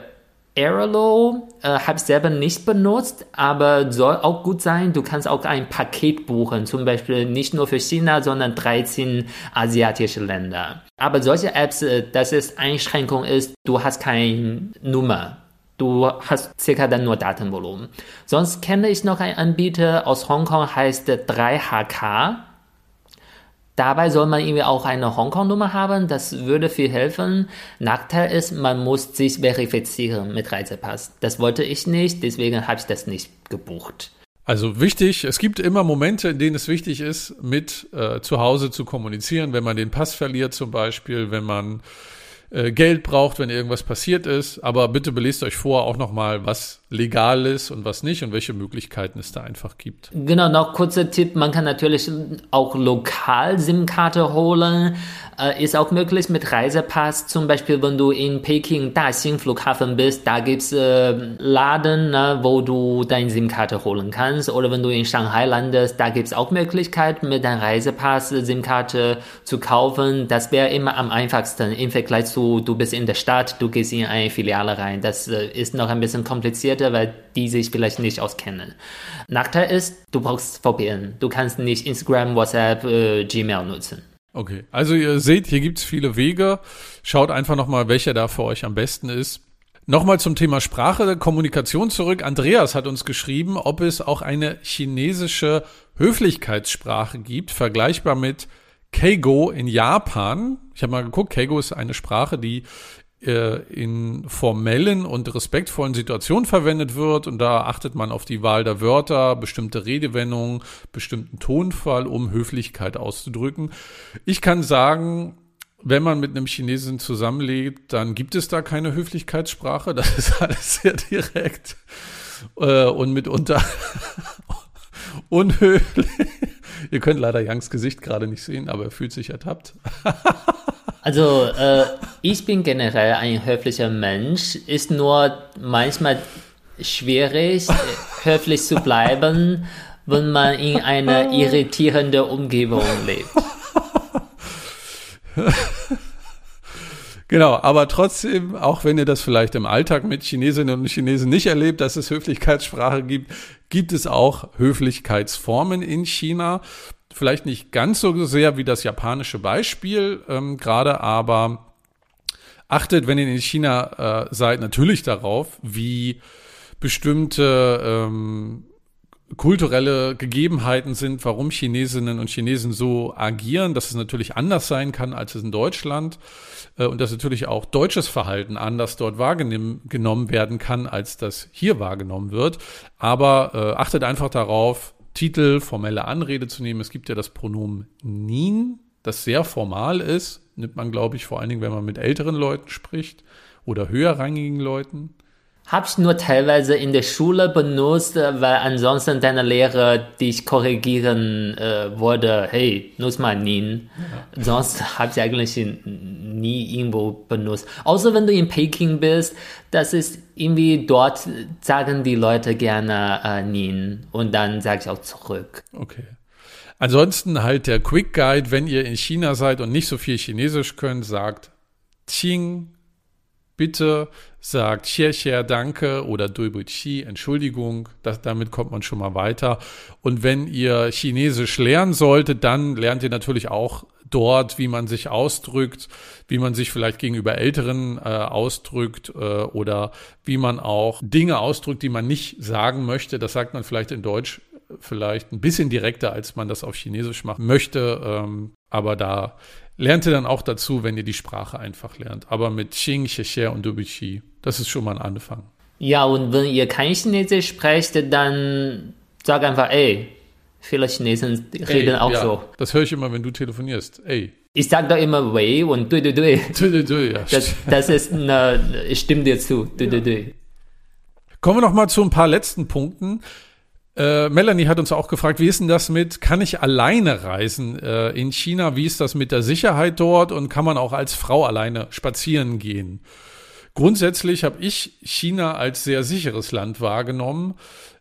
[0.55, 4.93] Airalo äh, habe ich selber nicht benutzt, aber soll auch gut sein.
[4.93, 10.23] Du kannst auch ein Paket buchen, zum Beispiel nicht nur für China, sondern 13 asiatische
[10.23, 10.81] Länder.
[10.97, 15.37] Aber solche Apps, äh, dass es Einschränkung ist, du hast keine Nummer.
[15.77, 17.89] Du hast circa dann nur Datenvolumen.
[18.25, 22.35] Sonst kenne ich noch einen Anbieter aus Hongkong, heißt 3HK.
[23.75, 27.49] Dabei soll man irgendwie auch eine Hongkong-Nummer haben, das würde viel helfen.
[27.79, 31.11] Nachteil ist, man muss sich verifizieren mit Reisepass.
[31.19, 34.11] Das wollte ich nicht, deswegen habe ich das nicht gebucht.
[34.45, 38.69] Also wichtig, es gibt immer Momente, in denen es wichtig ist, mit äh, zu Hause
[38.69, 41.81] zu kommunizieren, wenn man den Pass verliert zum Beispiel, wenn man
[42.55, 44.59] äh, Geld braucht, wenn irgendwas passiert ist.
[44.59, 48.53] Aber bitte belest euch vor auch nochmal, was legal ist und was nicht und welche
[48.53, 50.09] Möglichkeiten es da einfach gibt.
[50.13, 52.09] Genau, noch kurzer Tipp, man kann natürlich
[52.51, 54.95] auch lokal SIM-Karte holen.
[55.37, 57.27] Äh, ist auch möglich mit Reisepass.
[57.27, 62.61] Zum Beispiel, wenn du in Peking Daxing Flughafen bist, da gibt's äh, Laden, ne, wo
[62.61, 64.49] du deine SIM-Karte holen kannst.
[64.49, 69.59] Oder wenn du in Shanghai landest, da gibt's auch Möglichkeiten, mit deinem Reisepass SIM-Karte zu
[69.59, 70.29] kaufen.
[70.29, 73.93] Das wäre immer am einfachsten im Vergleich zu, du bist in der Stadt, du gehst
[73.93, 75.01] in eine Filiale rein.
[75.01, 78.73] Das äh, ist noch ein bisschen komplizierter, weil die sich vielleicht nicht auskennen.
[79.27, 81.15] Nachteil ist, du brauchst VPN.
[81.19, 84.01] Du kannst nicht Instagram, WhatsApp, äh, Gmail nutzen.
[84.33, 86.59] Okay, also ihr seht, hier gibt's viele Wege.
[87.03, 89.41] Schaut einfach nochmal, welcher da für euch am besten ist.
[89.87, 92.23] Nochmal zum Thema Sprache, Kommunikation zurück.
[92.23, 95.63] Andreas hat uns geschrieben, ob es auch eine chinesische
[95.97, 98.47] Höflichkeitssprache gibt, vergleichbar mit
[98.95, 100.57] Keigo in Japan.
[100.73, 102.63] Ich habe mal geguckt, Keigo ist eine Sprache, die
[103.21, 107.27] äh, in formellen und respektvollen Situationen verwendet wird.
[107.27, 112.95] Und da achtet man auf die Wahl der Wörter, bestimmte Redewendungen, bestimmten Tonfall, um Höflichkeit
[112.95, 113.71] auszudrücken.
[114.23, 115.37] Ich kann sagen,
[115.83, 119.93] wenn man mit einem Chinesen zusammenlebt, dann gibt es da keine Höflichkeitssprache.
[119.93, 121.75] Das ist alles sehr direkt
[122.55, 123.61] äh, und mitunter
[125.29, 126.07] unhöflich.
[126.91, 129.73] Ihr könnt leider Youngs Gesicht gerade nicht sehen, aber er fühlt sich ertappt.
[131.05, 131.85] Also äh,
[132.23, 136.17] ich bin generell ein höflicher Mensch, ist nur manchmal
[136.81, 137.67] schwierig,
[138.23, 139.67] höflich zu bleiben,
[140.07, 143.29] wenn man in einer irritierenden Umgebung lebt.
[147.35, 151.47] Genau, aber trotzdem, auch wenn ihr das vielleicht im Alltag mit Chinesinnen und Chinesen nicht
[151.47, 153.29] erlebt, dass es Höflichkeitssprache gibt,
[153.67, 156.61] gibt es auch Höflichkeitsformen in China.
[157.13, 161.73] Vielleicht nicht ganz so sehr wie das japanische Beispiel ähm, gerade, aber
[162.69, 166.21] achtet, wenn ihr in China äh, seid, natürlich darauf, wie
[166.79, 168.63] bestimmte ähm,
[169.37, 175.13] kulturelle Gegebenheiten sind, warum Chinesinnen und Chinesen so agieren, dass es natürlich anders sein kann
[175.13, 176.19] als es in Deutschland
[176.77, 181.79] äh, und dass natürlich auch deutsches Verhalten anders dort wahrgenommen werden kann, als das hier
[181.79, 182.59] wahrgenommen wird.
[182.97, 186.81] Aber äh, achtet einfach darauf, Titel, formelle Anrede zu nehmen.
[186.81, 191.39] Es gibt ja das Pronomen Nin, das sehr formal ist, nimmt man, glaube ich, vor
[191.39, 193.23] allen Dingen, wenn man mit älteren Leuten spricht
[193.65, 195.15] oder höherrangigen Leuten.
[195.67, 201.97] Habe ich nur teilweise in der Schule benutzt, weil ansonsten deine Lehrer dich korrigieren äh,
[201.97, 203.89] wurde, hey, nutz mal Nin.
[204.37, 204.43] Ja.
[204.43, 207.67] Sonst habe ich eigentlich nie irgendwo benutzt.
[207.83, 209.35] Außer wenn du in Peking bist,
[209.71, 211.27] das ist irgendwie dort
[211.61, 215.63] sagen die Leute gerne äh, Nin und dann sage ich auch zurück.
[215.73, 216.03] Okay.
[216.77, 220.75] Ansonsten halt der Quick Guide, wenn ihr in China seid und nicht so viel Chinesisch
[220.75, 221.51] könnt, sagt
[222.05, 222.75] Qing,
[223.57, 224.09] bitte,
[224.51, 227.89] sagt Xie danke oder Dui Bu Qi, Entschuldigung.
[228.03, 229.57] Das, damit kommt man schon mal weiter.
[230.01, 235.07] Und wenn ihr Chinesisch lernen solltet, dann lernt ihr natürlich auch dort, wie man sich
[235.09, 235.87] ausdrückt,
[236.27, 239.91] wie man sich vielleicht gegenüber Älteren äh, ausdrückt äh, oder
[240.23, 243.17] wie man auch Dinge ausdrückt, die man nicht sagen möchte.
[243.17, 244.41] Das sagt man vielleicht in Deutsch
[244.79, 247.99] vielleicht ein bisschen direkter, als man das auf Chinesisch machen möchte.
[248.03, 249.37] Ähm, aber da
[249.77, 252.27] lernt ihr dann auch dazu, wenn ihr die Sprache einfach lernt.
[252.29, 255.43] Aber mit Xing, Xie und Dubichi, das ist schon mal ein Anfang.
[255.79, 260.07] Ja, und wenn ihr kein Chinesisch sprecht, dann sag einfach, ey,
[260.59, 262.43] viele Chinesen reden ey, auch ja, so.
[262.57, 264.01] Das höre ich immer, wenn du telefonierst.
[264.05, 264.31] Ey.
[264.53, 266.39] Ich sage da immer Wei und Dui Dui Dui.
[266.59, 267.25] Dui Dui Dui, ja.
[267.29, 269.65] Das, das ist, eine, ich stimme dir zu.
[269.65, 269.91] Dui ja.
[269.91, 270.35] Dui Dui.
[271.41, 273.21] Kommen wir noch mal zu ein paar letzten Punkten.
[273.97, 277.79] Äh, Melanie hat uns auch gefragt, wie ist denn das mit, kann ich alleine reisen
[277.79, 278.75] äh, in China?
[278.75, 282.59] Wie ist das mit der Sicherheit dort und kann man auch als Frau alleine spazieren
[282.59, 282.99] gehen?
[283.73, 287.55] Grundsätzlich habe ich China als sehr sicheres Land wahrgenommen.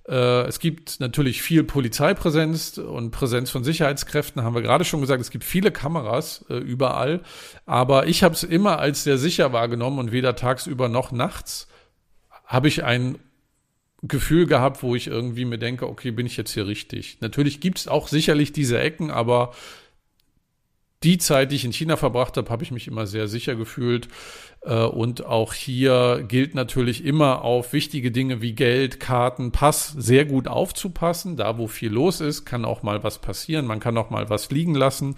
[0.09, 5.20] Äh, es gibt natürlich viel Polizeipräsenz und Präsenz von Sicherheitskräften, haben wir gerade schon gesagt.
[5.20, 7.22] Es gibt viele Kameras äh, überall.
[7.66, 11.68] Aber ich habe es immer als sehr sicher wahrgenommen und weder tagsüber noch nachts
[12.47, 13.18] habe ich ein
[14.07, 17.19] Gefühl gehabt, wo ich irgendwie mir denke, okay, bin ich jetzt hier richtig?
[17.21, 19.53] Natürlich gibt es auch sicherlich diese Ecken, aber
[21.05, 24.09] die Zeit, die ich in China verbracht habe, habe ich mich immer sehr sicher gefühlt.
[24.63, 30.25] Äh, und auch hier gilt natürlich immer auf wichtige Dinge wie Geld, Karten, Pass sehr
[30.25, 31.37] gut aufzupassen.
[31.37, 33.67] Da, wo viel los ist, kann auch mal was passieren.
[33.67, 35.17] Man kann auch mal was liegen lassen.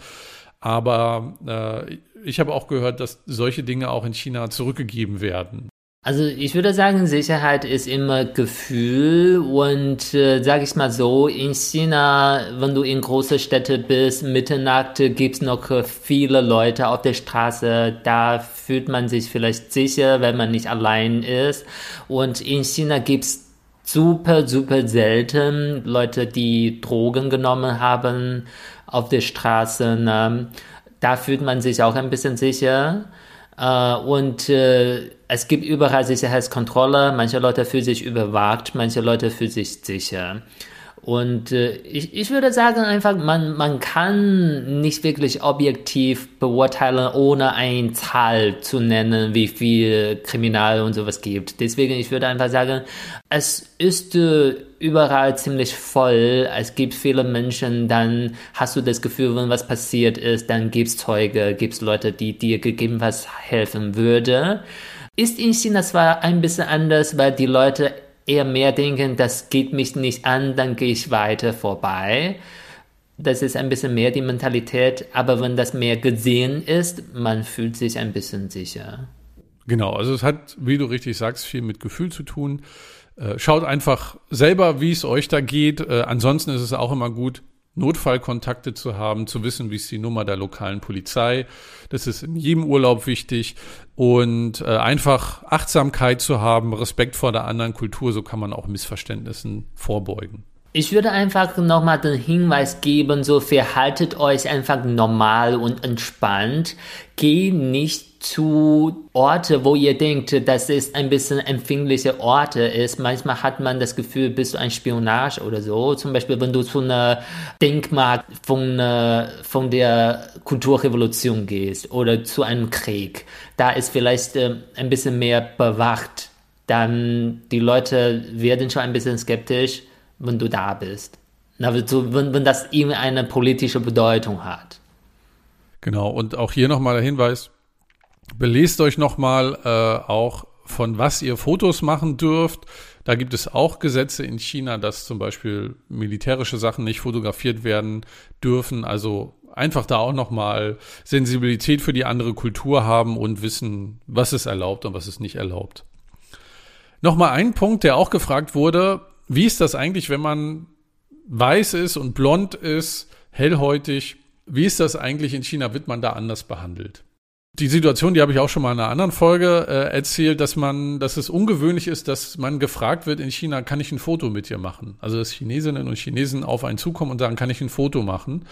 [0.58, 5.68] Aber äh, ich habe auch gehört, dass solche Dinge auch in China zurückgegeben werden.
[6.06, 11.52] Also ich würde sagen, Sicherheit ist immer Gefühl und äh, sage ich mal so, in
[11.52, 17.96] China, wenn du in große Städte bist, Mitternacht gibt's noch viele Leute auf der Straße,
[18.04, 21.66] da fühlt man sich vielleicht sicher, wenn man nicht allein ist.
[22.06, 23.50] Und in China gibt's
[23.82, 28.46] super, super selten Leute, die Drogen genommen haben
[28.86, 29.96] auf der Straße.
[29.96, 30.46] Ne?
[31.00, 33.06] Da fühlt man sich auch ein bisschen sicher.
[33.58, 37.12] Äh, und äh, es gibt überall Sicherheitskontrolle.
[37.12, 40.42] Manche Leute fühlen sich überwacht, manche Leute fühlen sich sicher.
[41.02, 47.54] Und äh, ich, ich würde sagen einfach, man, man kann nicht wirklich objektiv beurteilen, ohne
[47.54, 51.60] eine Zahl zu nennen, wie viel Kriminal und sowas gibt.
[51.60, 52.80] Deswegen, ich würde einfach sagen,
[53.28, 56.48] es ist äh, überall ziemlich voll.
[56.56, 60.96] Es gibt viele Menschen, dann hast du das Gefühl, wenn was passiert ist, dann gibt's
[60.96, 64.62] Zeuge, gibt's Leute, die dir gegebenenfalls helfen würde.
[65.16, 67.94] Ist in China zwar ein bisschen anders, weil die Leute
[68.26, 72.36] eher mehr denken, das geht mich nicht an, dann gehe ich weiter vorbei.
[73.18, 77.76] Das ist ein bisschen mehr die Mentalität, aber wenn das mehr gesehen ist, man fühlt
[77.76, 79.08] sich ein bisschen sicher.
[79.66, 82.62] Genau, also es hat, wie du richtig sagst, viel mit Gefühl zu tun.
[83.16, 85.80] Äh, schaut einfach selber, wie es euch da geht.
[85.80, 87.42] Äh, ansonsten ist es auch immer gut,
[87.74, 91.46] Notfallkontakte zu haben, zu wissen, wie ist die Nummer der lokalen Polizei.
[91.90, 93.56] Das ist in jedem Urlaub wichtig.
[93.94, 98.66] Und äh, einfach Achtsamkeit zu haben, Respekt vor der anderen Kultur, so kann man auch
[98.66, 100.44] Missverständnissen vorbeugen.
[100.78, 106.76] Ich würde einfach nochmal den Hinweis geben, so verhaltet euch einfach normal und entspannt.
[107.16, 112.98] Geh nicht zu Orte, wo ihr denkt, dass es ein bisschen empfindliche Orte ist.
[112.98, 115.94] Manchmal hat man das Gefühl, bist du ein Spionage oder so.
[115.94, 117.22] Zum Beispiel, wenn du zu einer
[117.62, 123.24] Denkmal von, äh, von der Kulturrevolution gehst oder zu einem Krieg.
[123.56, 126.28] Da ist vielleicht äh, ein bisschen mehr bewacht.
[126.66, 129.80] Dann die Leute werden schon ein bisschen skeptisch
[130.18, 131.18] wenn du da bist.
[131.60, 134.80] Also, wenn, wenn das irgendeine politische Bedeutung hat.
[135.80, 137.50] Genau, und auch hier nochmal der Hinweis,
[138.36, 142.66] belest euch nochmal äh, auch von was ihr Fotos machen dürft.
[143.04, 148.04] Da gibt es auch Gesetze in China, dass zum Beispiel militärische Sachen nicht fotografiert werden
[148.42, 148.84] dürfen.
[148.84, 154.46] Also einfach da auch nochmal Sensibilität für die andere Kultur haben und wissen, was ist
[154.46, 155.84] erlaubt und was ist nicht erlaubt.
[157.00, 159.02] Nochmal ein Punkt, der auch gefragt wurde.
[159.28, 160.66] Wie ist das eigentlich, wenn man
[161.28, 164.16] weiß ist und blond ist, hellhäutig?
[164.46, 165.74] Wie ist das eigentlich in China?
[165.74, 167.02] Wird man da anders behandelt?
[167.58, 170.56] Die Situation, die habe ich auch schon mal in einer anderen Folge äh, erzählt, dass
[170.56, 174.28] man, dass es ungewöhnlich ist, dass man gefragt wird in China, kann ich ein Foto
[174.28, 174.96] mit dir machen?
[175.00, 178.44] Also dass Chinesinnen und Chinesen auf einen zukommen und sagen, kann ich ein Foto machen?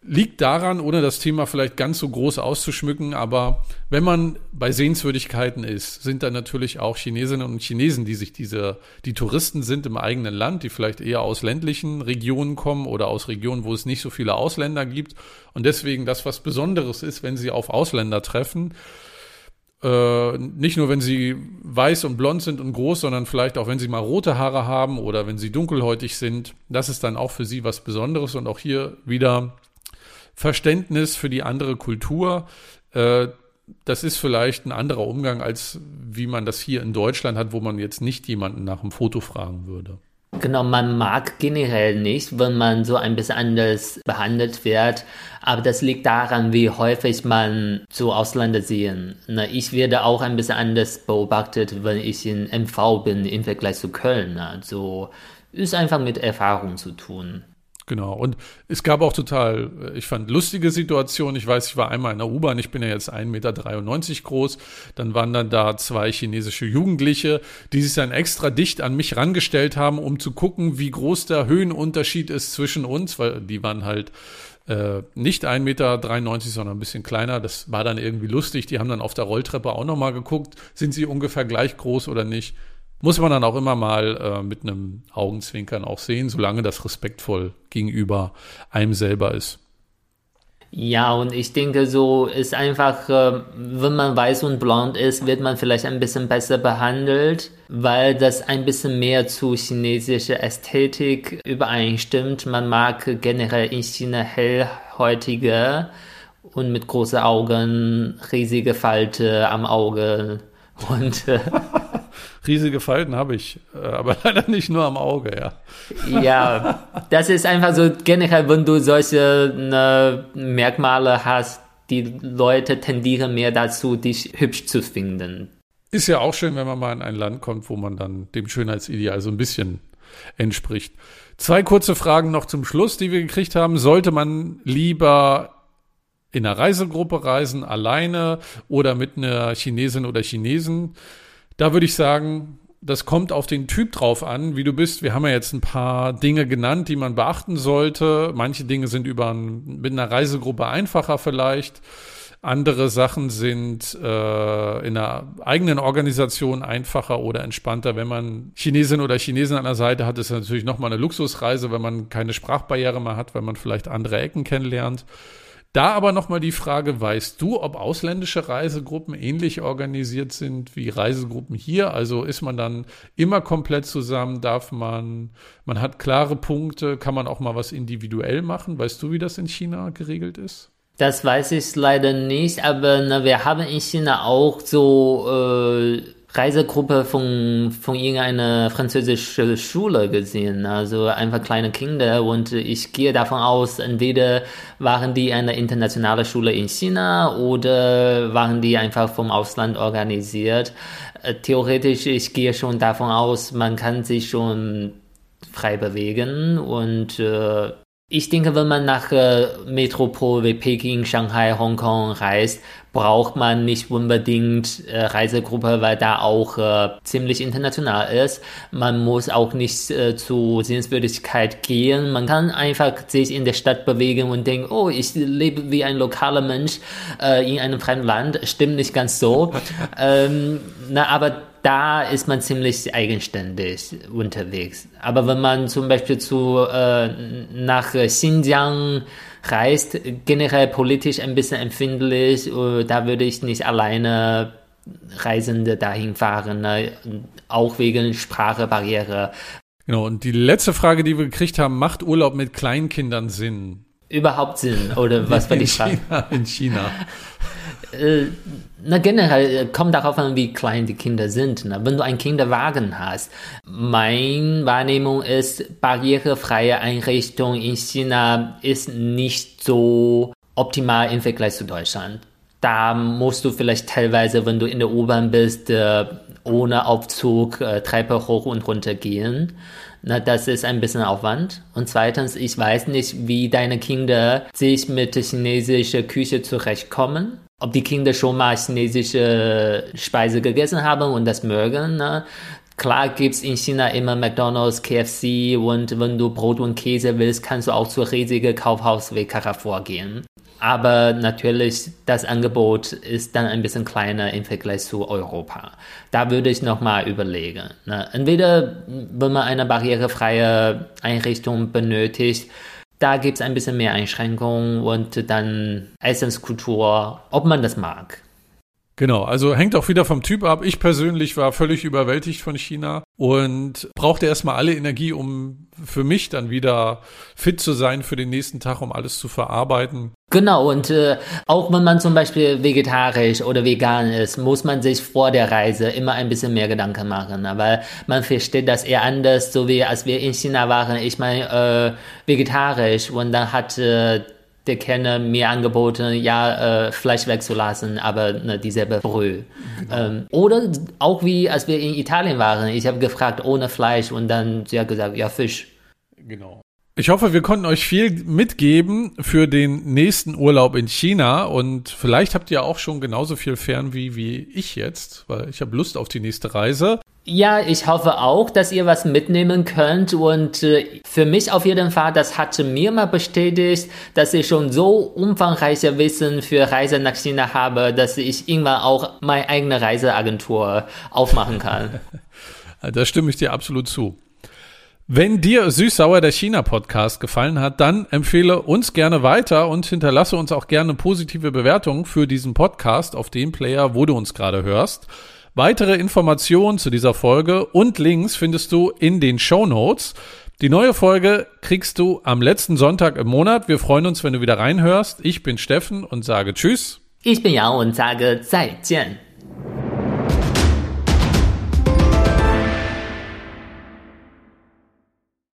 [0.00, 5.64] Liegt daran, ohne das Thema vielleicht ganz so groß auszuschmücken, aber wenn man bei Sehenswürdigkeiten
[5.64, 9.96] ist, sind da natürlich auch Chinesinnen und Chinesen, die sich diese, die Touristen sind im
[9.96, 14.00] eigenen Land, die vielleicht eher aus ländlichen Regionen kommen oder aus Regionen, wo es nicht
[14.00, 15.14] so viele Ausländer gibt
[15.52, 18.74] und deswegen das was Besonderes ist, wenn sie auf Ausländer treffen.
[19.82, 23.78] Äh, nicht nur, wenn sie weiß und blond sind und groß, sondern vielleicht auch, wenn
[23.78, 26.54] sie mal rote Haare haben oder wenn sie dunkelhäutig sind.
[26.68, 29.56] Das ist dann auch für sie was Besonderes und auch hier wieder
[30.38, 32.46] Verständnis für die andere Kultur.
[32.92, 33.26] Äh,
[33.84, 37.60] das ist vielleicht ein anderer Umgang, als wie man das hier in Deutschland hat, wo
[37.60, 39.98] man jetzt nicht jemanden nach einem Foto fragen würde.
[40.40, 45.04] Genau, man mag generell nicht, wenn man so ein bisschen anders behandelt wird,
[45.42, 49.16] aber das liegt daran, wie häufig man so Ausländer sehen.
[49.50, 53.88] Ich werde auch ein bisschen anders beobachtet, wenn ich in MV bin im Vergleich zu
[53.88, 54.38] Köln.
[54.38, 55.10] Also
[55.50, 57.42] ist einfach mit Erfahrung zu tun.
[57.88, 58.12] Genau.
[58.12, 58.36] Und
[58.68, 61.36] es gab auch total, ich fand lustige Situationen.
[61.36, 63.52] Ich weiß, ich war einmal in der U-Bahn, ich bin ja jetzt 1,93 Meter
[64.22, 64.58] groß.
[64.94, 67.40] Dann waren dann da zwei chinesische Jugendliche,
[67.72, 71.46] die sich dann extra dicht an mich rangestellt haben, um zu gucken, wie groß der
[71.46, 74.12] Höhenunterschied ist zwischen uns, weil die waren halt
[74.66, 77.40] äh, nicht 1,93 Meter, sondern ein bisschen kleiner.
[77.40, 78.66] Das war dann irgendwie lustig.
[78.66, 82.24] Die haben dann auf der Rolltreppe auch nochmal geguckt, sind sie ungefähr gleich groß oder
[82.24, 82.54] nicht.
[83.00, 87.52] Muss man dann auch immer mal äh, mit einem Augenzwinkern auch sehen, solange das respektvoll
[87.70, 88.32] gegenüber
[88.70, 89.60] einem selber ist.
[90.70, 95.40] Ja, und ich denke, so ist einfach, äh, wenn man weiß und blond ist, wird
[95.40, 102.44] man vielleicht ein bisschen besser behandelt, weil das ein bisschen mehr zu chinesischer Ästhetik übereinstimmt.
[102.44, 105.88] Man mag generell in China hellhäutige
[106.52, 110.40] und mit großen Augen, riesige Falte am Auge
[110.90, 111.40] und äh,
[112.48, 116.20] riesige Falten habe ich, äh, aber leider nicht nur am Auge, ja.
[116.20, 123.34] Ja, das ist einfach so generell, wenn du solche ne, Merkmale hast, die Leute tendieren
[123.34, 125.48] mehr dazu, dich hübsch zu finden.
[125.90, 128.48] Ist ja auch schön, wenn man mal in ein Land kommt, wo man dann dem
[128.48, 129.80] Schönheitsideal so ein bisschen
[130.36, 130.94] entspricht.
[131.38, 133.78] Zwei kurze Fragen noch zum Schluss, die wir gekriegt haben.
[133.78, 135.54] Sollte man lieber
[136.32, 140.94] in einer Reisegruppe reisen, alleine oder mit einer Chinesin oder Chinesen?
[141.58, 145.02] Da würde ich sagen, das kommt auf den Typ drauf an, wie du bist.
[145.02, 148.32] Wir haben ja jetzt ein paar Dinge genannt, die man beachten sollte.
[148.32, 151.82] Manche Dinge sind über ein, mit einer Reisegruppe einfacher vielleicht.
[152.42, 157.96] Andere Sachen sind äh, in einer eigenen Organisation einfacher oder entspannter.
[157.96, 161.82] Wenn man Chinesin oder Chinesen an der Seite hat, ist natürlich nochmal eine Luxusreise, wenn
[161.82, 165.04] man keine Sprachbarriere mehr hat, wenn man vielleicht andere Ecken kennenlernt.
[165.74, 171.54] Da aber nochmal die Frage, weißt du, ob ausländische Reisegruppen ähnlich organisiert sind wie Reisegruppen
[171.54, 171.92] hier?
[171.92, 174.40] Also ist man dann immer komplett zusammen?
[174.40, 175.30] Darf man,
[175.66, 178.78] man hat klare Punkte, kann man auch mal was individuell machen?
[178.78, 180.70] Weißt du, wie das in China geregelt ist?
[180.96, 186.02] Das weiß ich leider nicht, aber na, wir haben in China auch so äh,
[186.38, 193.40] Reisegruppe von, von irgendeiner französischen Schule gesehen, also einfach kleine Kinder und ich gehe davon
[193.40, 194.42] aus, entweder
[194.78, 200.72] waren die eine internationale Schule in China oder waren die einfach vom Ausland organisiert.
[201.22, 204.92] Äh, theoretisch, ich gehe schon davon aus, man kann sich schon
[205.52, 207.72] frei bewegen und äh,
[208.10, 212.62] ich denke, wenn man nach äh, Metropole wie Peking, Shanghai, Hongkong reist,
[212.94, 218.42] braucht man nicht unbedingt äh, Reisegruppe, weil da auch äh, ziemlich international ist.
[218.70, 222.10] Man muss auch nicht äh, zu Sehenswürdigkeit gehen.
[222.10, 225.98] Man kann einfach sich in der Stadt bewegen und denken, oh, ich lebe wie ein
[225.98, 226.80] lokaler Mensch
[227.22, 228.40] äh, in einem fremden Land.
[228.44, 229.52] Stimmt nicht ganz so.
[229.98, 234.88] ähm, na, aber da ist man ziemlich eigenständig unterwegs.
[235.00, 237.08] Aber wenn man zum Beispiel zu, äh,
[237.52, 239.02] nach Xinjiang
[239.44, 244.52] reist, generell politisch ein bisschen empfindlich, äh, da würde ich nicht alleine
[245.18, 246.92] Reisende dahin fahren, ne?
[247.48, 249.32] auch wegen Sprachebarriere.
[249.86, 253.84] Genau, und die letzte Frage, die wir gekriegt haben, macht Urlaub mit Kleinkindern Sinn?
[254.08, 255.98] Überhaupt Sinn, oder was war die Frage?
[256.30, 256.90] In China.
[257.92, 258.26] Äh,
[258.84, 261.64] na, generell äh, kommt darauf an, wie klein die Kinder sind.
[261.64, 261.80] Ne?
[261.82, 263.32] Wenn du einen Kinderwagen hast,
[263.64, 272.20] meine Wahrnehmung ist, barrierefreie Einrichtung in China ist nicht so optimal im Vergleich zu Deutschland.
[272.60, 276.04] Da musst du vielleicht teilweise, wenn du in der U-Bahn bist, äh,
[276.44, 279.52] ohne Aufzug Treppe hoch und runter gehen.
[280.02, 281.62] Na, das ist ein bisschen Aufwand.
[281.74, 287.38] Und zweitens, ich weiß nicht, wie deine Kinder sich mit der chinesischen Küche zurechtkommen.
[287.60, 291.96] Ob die Kinder schon mal chinesische Speise gegessen haben und das mögen.
[291.96, 292.24] Ne?
[292.76, 297.66] Klar gibt's in China immer McDonald's, KFC und wenn du Brot und Käse willst, kannst
[297.66, 300.24] du auch zur riesigen Kaufhaus wie Carrefour gehen.
[300.60, 305.72] Aber natürlich, das Angebot ist dann ein bisschen kleiner im Vergleich zu Europa.
[306.12, 307.70] Da würde ich nochmal überlegen.
[307.86, 308.08] Ne?
[308.12, 312.50] Entweder, wenn man eine barrierefreie Einrichtung benötigt,
[312.98, 318.22] da gibt es ein bisschen mehr Einschränkungen und dann Essenskultur, ob man das mag.
[318.98, 320.64] Genau, also hängt auch wieder vom Typ ab.
[320.64, 326.30] Ich persönlich war völlig überwältigt von China und brauchte erstmal alle Energie, um für mich
[326.30, 327.02] dann wieder
[327.36, 330.10] fit zu sein für den nächsten Tag, um alles zu verarbeiten.
[330.32, 335.00] Genau, und äh, auch wenn man zum Beispiel vegetarisch oder vegan ist, muss man sich
[335.00, 339.52] vor der Reise immer ein bisschen mehr Gedanken machen, weil man versteht das eher anders,
[339.52, 340.96] so wie als wir in China waren.
[340.96, 341.48] Ich meine,
[341.86, 341.92] äh,
[342.26, 344.24] vegetarisch und dann hat äh,
[344.68, 349.44] der Kenner mir angeboten, ja, äh, Fleisch wegzulassen, aber ne, dieselbe Brühe.
[349.80, 349.96] Genau.
[349.96, 354.28] Ähm, oder auch wie, als wir in Italien waren, ich habe gefragt, ohne Fleisch und
[354.28, 355.68] dann sie hat gesagt, ja, Fisch.
[356.16, 356.60] Genau.
[356.98, 362.34] Ich hoffe, wir konnten euch viel mitgeben für den nächsten Urlaub in China und vielleicht
[362.34, 366.08] habt ihr auch schon genauso viel Fernweh wie ich jetzt, weil ich habe Lust auf
[366.08, 366.98] die nächste Reise.
[367.24, 371.92] Ja, ich hoffe auch, dass ihr was mitnehmen könnt und äh, für mich auf jeden
[371.92, 377.14] Fall, das hatte mir mal bestätigt, dass ich schon so umfangreiche Wissen für Reise nach
[377.14, 382.00] China habe, dass ich irgendwann auch meine eigene Reiseagentur aufmachen kann.
[382.82, 384.18] da stimme ich dir absolut zu.
[385.10, 390.36] Wenn dir Süßsauer der China Podcast gefallen hat, dann empfehle uns gerne weiter und hinterlasse
[390.36, 394.64] uns auch gerne positive Bewertungen für diesen Podcast auf dem Player, wo du uns gerade
[394.64, 395.06] hörst.
[395.54, 400.12] Weitere Informationen zu dieser Folge und Links findest du in den Show Notes.
[400.60, 403.66] Die neue Folge kriegst du am letzten Sonntag im Monat.
[403.66, 405.20] Wir freuen uns, wenn du wieder reinhörst.
[405.22, 407.00] Ich bin Steffen und sage Tschüss.
[407.22, 409.16] Ich bin Jan und sage 再见.